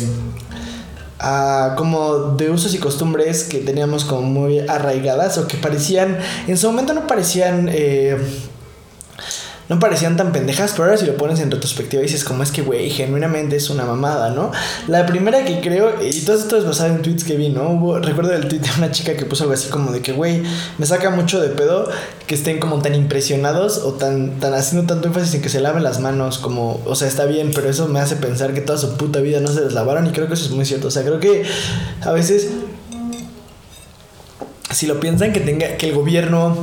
como 1.76 2.34
de 2.36 2.50
usos 2.50 2.74
y 2.74 2.78
costumbres 2.78 3.44
que 3.44 3.58
teníamos 3.58 4.04
como 4.04 4.22
muy 4.22 4.60
arraigadas 4.60 5.38
o 5.38 5.48
que 5.48 5.56
parecían, 5.56 6.18
en 6.46 6.56
su 6.56 6.68
momento 6.68 6.94
no 6.94 7.06
parecían 7.06 7.68
eh, 7.72 8.16
no 9.68 9.78
parecían 9.78 10.16
tan 10.16 10.32
pendejas, 10.32 10.72
pero 10.72 10.84
ahora 10.84 10.96
si 10.96 11.06
lo 11.06 11.16
pones 11.16 11.40
en 11.40 11.50
retrospectiva 11.50 12.02
dices 12.02 12.24
como 12.24 12.42
es 12.42 12.50
que, 12.50 12.62
güey, 12.62 12.88
genuinamente 12.90 13.56
es 13.56 13.68
una 13.70 13.84
mamada, 13.84 14.30
¿no? 14.30 14.50
La 14.86 15.04
primera 15.06 15.44
que 15.44 15.60
creo, 15.60 15.94
y 16.02 16.20
todo 16.22 16.38
esto 16.38 16.56
es 16.56 16.64
basado 16.64 16.94
en 16.94 17.02
tweets 17.02 17.24
que 17.24 17.36
vi, 17.36 17.50
¿no? 17.50 17.70
Hubo, 17.70 17.98
recuerdo 17.98 18.32
el 18.32 18.48
tweet 18.48 18.60
de 18.60 18.70
una 18.78 18.90
chica 18.90 19.14
que 19.16 19.26
puso 19.26 19.44
algo 19.44 19.54
así 19.54 19.68
como 19.68 19.92
de 19.92 20.00
que, 20.00 20.12
güey, 20.12 20.42
me 20.78 20.86
saca 20.86 21.10
mucho 21.10 21.40
de 21.40 21.48
pedo 21.48 21.90
que 22.26 22.34
estén 22.34 22.58
como 22.60 22.80
tan 22.80 22.94
impresionados 22.94 23.78
o 23.78 23.92
tan, 23.92 24.40
tan 24.40 24.54
haciendo 24.54 24.86
tanto 24.86 25.08
énfasis 25.08 25.34
en 25.34 25.42
que 25.42 25.48
se 25.48 25.60
laven 25.60 25.82
las 25.82 26.00
manos, 26.00 26.38
como, 26.38 26.80
o 26.86 26.94
sea, 26.94 27.08
está 27.08 27.26
bien, 27.26 27.50
pero 27.54 27.68
eso 27.68 27.88
me 27.88 28.00
hace 28.00 28.16
pensar 28.16 28.54
que 28.54 28.60
toda 28.62 28.78
su 28.78 28.96
puta 28.96 29.20
vida 29.20 29.40
no 29.40 29.48
se 29.48 29.60
les 29.60 29.74
lavaron 29.74 30.06
y 30.06 30.10
creo 30.10 30.28
que 30.28 30.34
eso 30.34 30.46
es 30.46 30.50
muy 30.50 30.64
cierto, 30.64 30.88
o 30.88 30.90
sea, 30.90 31.02
creo 31.02 31.20
que 31.20 31.44
a 32.02 32.12
veces, 32.12 32.48
si 34.72 34.86
lo 34.86 34.98
piensan, 34.98 35.32
que 35.32 35.40
tenga, 35.40 35.76
que 35.76 35.88
el 35.88 35.94
gobierno 35.94 36.56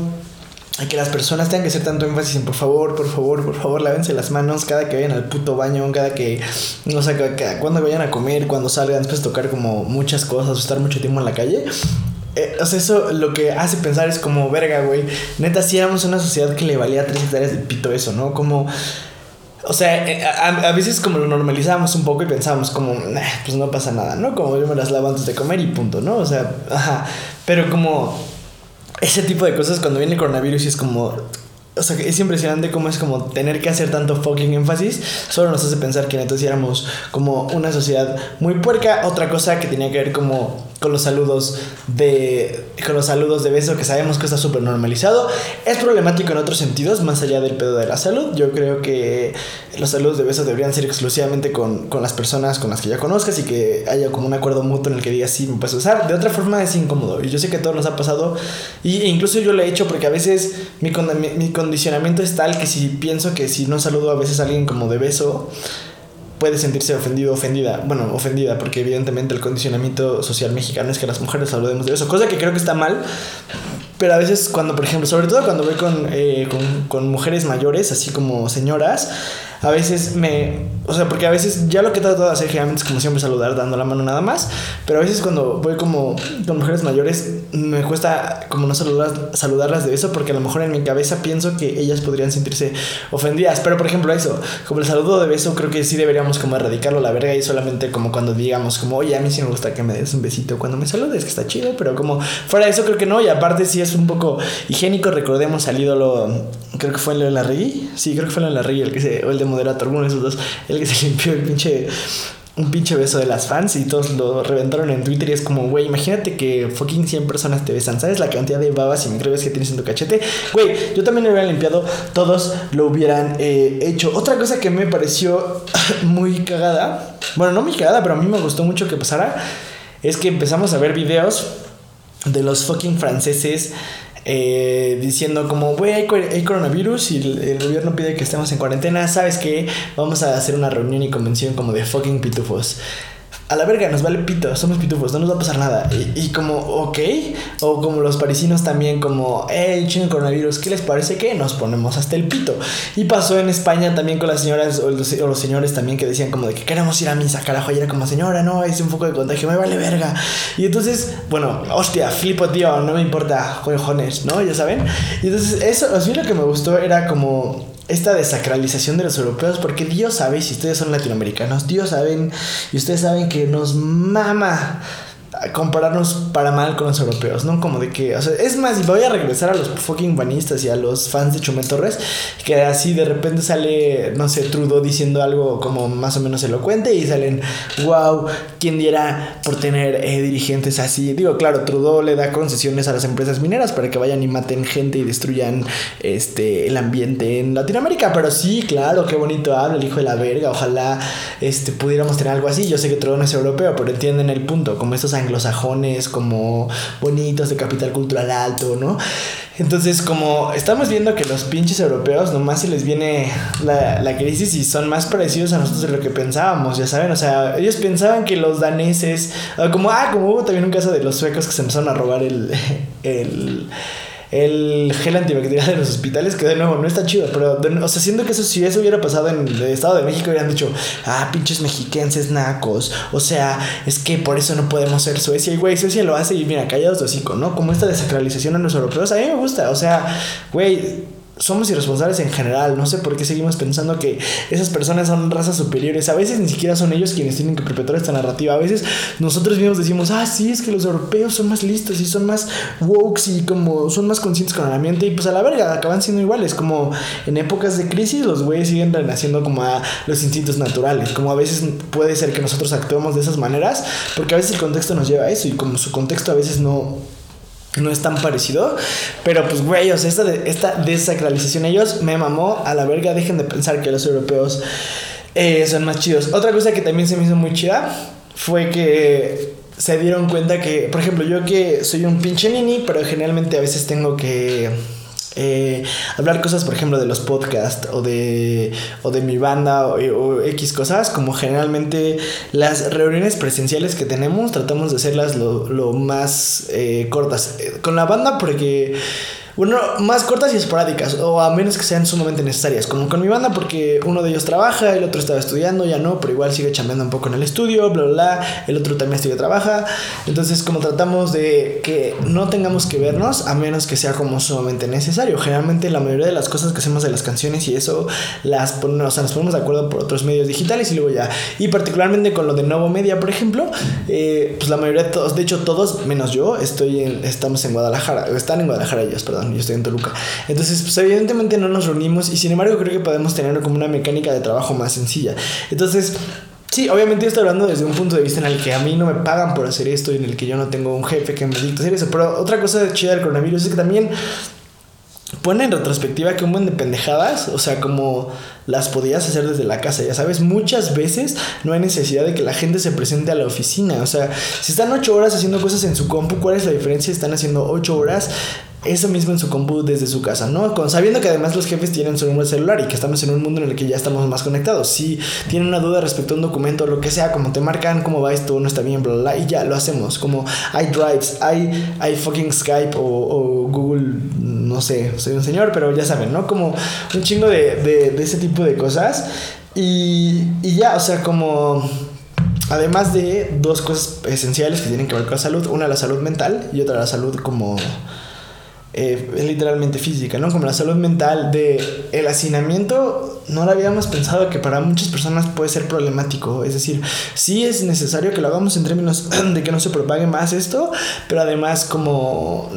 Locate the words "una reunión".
140.55-141.03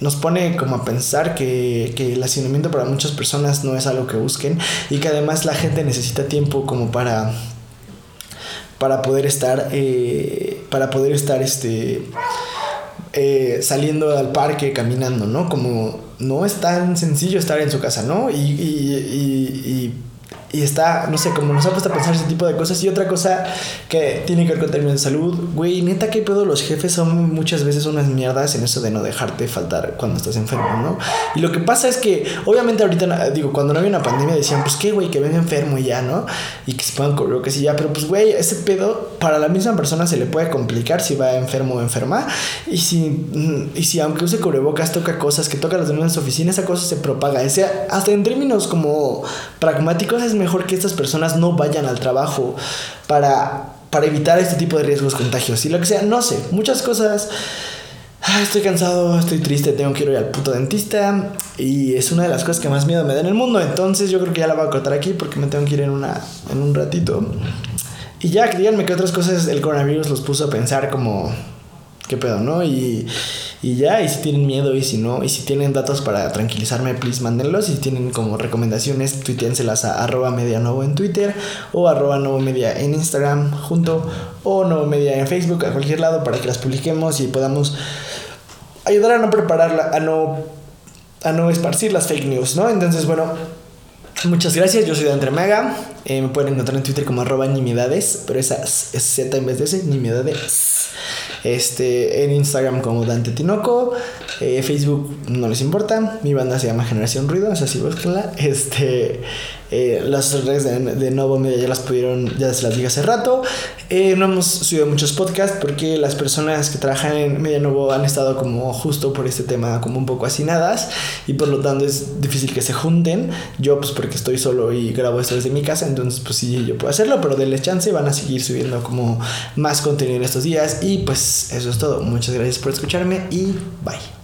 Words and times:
nos 0.00 0.16
pone 0.16 0.56
como 0.56 0.76
a 0.76 0.84
pensar 0.84 1.34
que, 1.34 1.92
que, 1.96 2.14
el 2.14 2.22
hacinamiento 2.22 2.70
para 2.70 2.84
muchas 2.84 3.12
personas 3.12 3.64
no 3.64 3.76
es 3.76 3.86
algo 3.86 4.06
que 4.06 4.16
busquen 4.16 4.58
y 4.88 4.98
que 4.98 5.08
además 5.08 5.44
la 5.44 5.54
gente 5.54 5.84
necesita 5.84 6.24
tiempo 6.26 6.66
como 6.66 6.90
para 6.90 7.32
para 8.78 9.02
poder 9.02 9.26
estar, 9.26 9.68
eh, 9.72 10.64
para 10.70 10.88
poder 10.88 11.12
estar, 11.12 11.42
este, 11.42 12.02
eh, 13.12 13.60
saliendo 13.62 14.16
al 14.16 14.32
parque, 14.32 14.72
caminando, 14.72 15.26
¿no? 15.26 15.50
Como 15.50 16.00
no 16.18 16.46
es 16.46 16.54
tan 16.62 16.96
sencillo 16.96 17.38
estar 17.38 17.60
en 17.60 17.70
su 17.70 17.78
casa, 17.78 18.04
¿no? 18.04 18.30
y, 18.30 18.36
y 18.36 19.30
y 19.66 19.94
está, 20.52 21.06
no 21.10 21.18
sé, 21.18 21.30
como 21.30 21.52
nos 21.52 21.64
ha 21.66 21.70
puesto 21.70 21.88
a 21.88 21.92
pensar 21.92 22.14
ese 22.14 22.24
tipo 22.24 22.46
de 22.46 22.56
cosas. 22.56 22.82
Y 22.82 22.88
otra 22.88 23.06
cosa 23.08 23.44
que 23.88 24.22
tiene 24.26 24.44
que 24.44 24.52
ver 24.52 24.60
con 24.60 24.70
términos 24.70 24.94
de 24.94 24.98
salud, 24.98 25.38
güey, 25.54 25.82
neta, 25.82 26.10
que 26.10 26.22
pedo, 26.22 26.44
los 26.44 26.62
jefes 26.62 26.92
son 26.92 27.32
muchas 27.34 27.64
veces 27.64 27.86
unas 27.86 28.08
mierdas 28.08 28.54
en 28.54 28.64
eso 28.64 28.80
de 28.80 28.90
no 28.90 29.02
dejarte 29.02 29.46
faltar 29.48 29.94
cuando 29.96 30.16
estás 30.16 30.36
enfermo, 30.36 30.68
¿no? 30.82 30.98
Y 31.34 31.40
lo 31.40 31.52
que 31.52 31.60
pasa 31.60 31.88
es 31.88 31.96
que, 31.96 32.24
obviamente, 32.46 32.82
ahorita, 32.82 33.30
digo, 33.30 33.52
cuando 33.52 33.72
no 33.72 33.78
había 33.78 33.90
una 33.90 34.02
pandemia 34.02 34.34
decían, 34.34 34.62
pues 34.62 34.76
qué, 34.76 34.92
güey, 34.92 35.10
que 35.10 35.20
venga 35.20 35.36
enfermo 35.36 35.78
y 35.78 35.84
ya, 35.84 36.02
¿no? 36.02 36.26
Y 36.66 36.74
que 36.74 36.84
se 36.84 36.96
puedan 36.96 37.14
cobrar, 37.14 37.42
que 37.42 37.50
sí, 37.50 37.62
ya, 37.62 37.76
pero 37.76 37.92
pues, 37.92 38.06
güey, 38.06 38.30
ese 38.30 38.56
pedo 38.56 39.10
para 39.18 39.38
la 39.38 39.48
misma 39.48 39.76
persona 39.76 40.06
se 40.06 40.16
le 40.16 40.26
puede 40.26 40.50
complicar 40.50 41.00
si 41.00 41.14
va 41.14 41.34
enfermo 41.34 41.76
o 41.76 41.80
enferma. 41.80 42.26
Y 42.66 42.78
si, 42.78 43.08
mm, 43.08 43.70
y 43.74 43.84
si 43.84 44.00
aunque 44.00 44.24
use 44.24 44.38
cubrebocas, 44.38 44.92
toca 44.92 45.18
cosas 45.18 45.48
que 45.48 45.56
toca 45.56 45.78
las 45.78 45.88
demás 45.88 46.04
en 46.04 46.10
su 46.10 46.20
oficina, 46.20 46.50
esa 46.50 46.64
cosa 46.64 46.86
se 46.86 46.96
propaga. 46.96 47.42
O 47.42 47.48
sea, 47.48 47.86
hasta 47.90 48.10
en 48.12 48.22
términos 48.22 48.66
como 48.66 49.22
pragmáticos 49.58 50.22
es 50.22 50.34
mejor 50.40 50.66
que 50.66 50.74
estas 50.74 50.92
personas 50.94 51.36
no 51.36 51.52
vayan 51.52 51.86
al 51.86 52.00
trabajo 52.00 52.56
para, 53.06 53.74
para 53.90 54.06
evitar 54.06 54.38
este 54.38 54.56
tipo 54.56 54.76
de 54.76 54.82
riesgos 54.82 55.14
contagios 55.14 55.64
y 55.64 55.68
lo 55.68 55.78
que 55.78 55.86
sea, 55.86 56.02
no 56.02 56.22
sé, 56.22 56.38
muchas 56.50 56.82
cosas. 56.82 57.28
Ah, 58.22 58.42
estoy 58.42 58.60
cansado, 58.60 59.18
estoy 59.18 59.38
triste, 59.38 59.72
tengo 59.72 59.94
que 59.94 60.04
ir 60.04 60.16
al 60.16 60.26
puto 60.26 60.52
dentista 60.52 61.32
y 61.56 61.94
es 61.94 62.12
una 62.12 62.24
de 62.24 62.28
las 62.28 62.44
cosas 62.44 62.60
que 62.60 62.68
más 62.68 62.86
miedo 62.86 63.02
me 63.04 63.14
da 63.14 63.20
en 63.20 63.26
el 63.26 63.34
mundo. 63.34 63.60
Entonces 63.60 64.10
yo 64.10 64.20
creo 64.20 64.34
que 64.34 64.40
ya 64.40 64.46
la 64.46 64.54
voy 64.54 64.66
a 64.66 64.70
cortar 64.70 64.92
aquí 64.92 65.14
porque 65.14 65.38
me 65.38 65.46
tengo 65.46 65.64
que 65.64 65.74
ir 65.74 65.80
en, 65.80 65.90
una, 65.90 66.20
en 66.50 66.62
un 66.62 66.74
ratito. 66.74 67.24
Y 68.20 68.28
ya, 68.28 68.48
díganme 68.48 68.84
qué 68.84 68.92
otras 68.92 69.12
cosas 69.12 69.46
el 69.46 69.62
coronavirus 69.62 70.10
los 70.10 70.20
puso 70.20 70.44
a 70.44 70.50
pensar 70.50 70.90
como, 70.90 71.32
qué 72.10 72.16
pedo, 72.16 72.40
¿no? 72.40 72.64
Y, 72.64 73.06
y 73.62 73.76
ya, 73.76 74.02
y 74.02 74.08
si 74.08 74.20
tienen 74.20 74.44
miedo 74.44 74.74
y 74.74 74.82
si 74.82 74.98
no, 74.98 75.22
y 75.22 75.28
si 75.28 75.42
tienen 75.42 75.72
datos 75.72 76.00
para 76.00 76.32
tranquilizarme, 76.32 76.94
please 76.94 77.22
mándenlos. 77.22 77.68
Y 77.68 77.74
si 77.74 77.78
tienen 77.78 78.10
como 78.10 78.36
recomendaciones, 78.36 79.20
tuítenselas 79.20 79.84
a 79.84 80.02
arroba 80.02 80.30
media 80.32 80.58
nuevo 80.58 80.82
en 80.82 80.96
Twitter 80.96 81.32
o 81.72 81.88
arroba 81.88 82.18
nuevo 82.18 82.40
media 82.40 82.78
en 82.78 82.94
Instagram 82.94 83.52
junto 83.52 84.04
o 84.42 84.64
nuevo 84.64 84.86
media 84.86 85.18
en 85.18 85.28
Facebook, 85.28 85.64
a 85.64 85.70
cualquier 85.72 86.00
lado 86.00 86.24
para 86.24 86.38
que 86.38 86.48
las 86.48 86.58
publiquemos 86.58 87.20
y 87.20 87.28
podamos 87.28 87.76
ayudar 88.84 89.12
a 89.12 89.18
no 89.18 89.30
prepararla, 89.30 89.90
a 89.94 90.00
no, 90.00 90.38
a 91.22 91.32
no 91.32 91.48
esparcir 91.48 91.92
las 91.92 92.08
fake 92.08 92.24
news, 92.24 92.56
¿no? 92.56 92.68
Entonces, 92.68 93.06
bueno, 93.06 93.34
Muchas 94.24 94.54
gracias, 94.54 94.84
yo 94.84 94.94
soy 94.94 95.06
Dante 95.06 95.30
Mega. 95.30 95.74
Eh, 96.04 96.20
me 96.20 96.28
pueden 96.28 96.52
encontrar 96.52 96.76
en 96.76 96.82
Twitter 96.82 97.06
como 97.06 97.22
arroba 97.22 97.46
nimidades, 97.46 98.24
pero 98.26 98.38
esa 98.38 98.56
es 98.56 98.90
Z 98.92 99.34
en 99.34 99.46
vez 99.46 99.56
de 99.56 99.64
ese, 99.64 99.84
nimidades. 99.84 100.88
Este, 101.44 102.24
en 102.24 102.32
Instagram 102.32 102.80
como 102.80 103.04
Dante 103.04 103.30
Tinoco. 103.30 103.92
Eh, 104.40 104.62
Facebook 104.62 105.16
no 105.28 105.48
les 105.48 105.60
importa. 105.60 106.18
Mi 106.22 106.34
banda 106.34 106.58
se 106.58 106.66
llama 106.66 106.84
Generación 106.84 107.28
Ruido, 107.28 107.52
es 107.52 107.62
así, 107.62 107.78
búsquenla. 107.78 108.32
Este, 108.40 109.20
eh, 109.70 110.02
las 110.04 110.44
redes 110.44 110.64
de, 110.64 110.78
de 110.78 111.10
Novo 111.10 111.38
Media 111.38 111.58
ya 111.58 111.68
las 111.68 111.80
pudieron, 111.80 112.36
ya 112.38 112.52
se 112.54 112.64
las 112.64 112.74
dije 112.74 112.86
hace 112.86 113.02
rato. 113.02 113.42
Eh, 113.88 114.14
no 114.16 114.24
hemos 114.24 114.46
subido 114.46 114.86
muchos 114.86 115.12
podcasts 115.12 115.58
porque 115.60 115.96
las 115.98 116.14
personas 116.14 116.70
que 116.70 116.78
trabajan 116.78 117.16
en 117.16 117.42
Media 117.42 117.60
Novo 117.60 117.92
han 117.92 118.04
estado 118.04 118.36
como 118.36 118.72
justo 118.72 119.12
por 119.12 119.26
este 119.26 119.42
tema 119.42 119.80
como 119.80 119.98
un 119.98 120.06
poco 120.06 120.26
hacinadas 120.26 120.90
y 121.26 121.34
por 121.34 121.48
lo 121.48 121.60
tanto 121.60 121.84
es 121.84 122.20
difícil 122.20 122.52
que 122.52 122.62
se 122.62 122.72
junten. 122.72 123.30
Yo 123.58 123.78
pues 123.78 123.92
porque 123.92 124.16
estoy 124.16 124.38
solo 124.38 124.72
y 124.72 124.92
grabo 124.92 125.20
esto 125.20 125.34
desde 125.34 125.50
mi 125.50 125.62
casa, 125.62 125.86
entonces 125.86 126.20
pues 126.20 126.36
sí, 126.36 126.64
yo 126.66 126.78
puedo 126.78 126.90
hacerlo, 126.90 127.20
pero 127.20 127.36
denles 127.36 127.62
chance, 127.62 127.92
van 127.92 128.08
a 128.08 128.12
seguir 128.12 128.42
subiendo 128.42 128.82
como 128.82 129.20
más 129.56 129.82
contenido 129.82 130.16
en 130.16 130.24
estos 130.24 130.44
días 130.44 130.82
y 130.82 130.98
pues 130.98 131.52
eso 131.52 131.70
es 131.70 131.78
todo. 131.78 132.00
Muchas 132.02 132.34
gracias 132.34 132.58
por 132.58 132.72
escucharme 132.72 133.22
y 133.30 133.54
bye. 133.84 134.20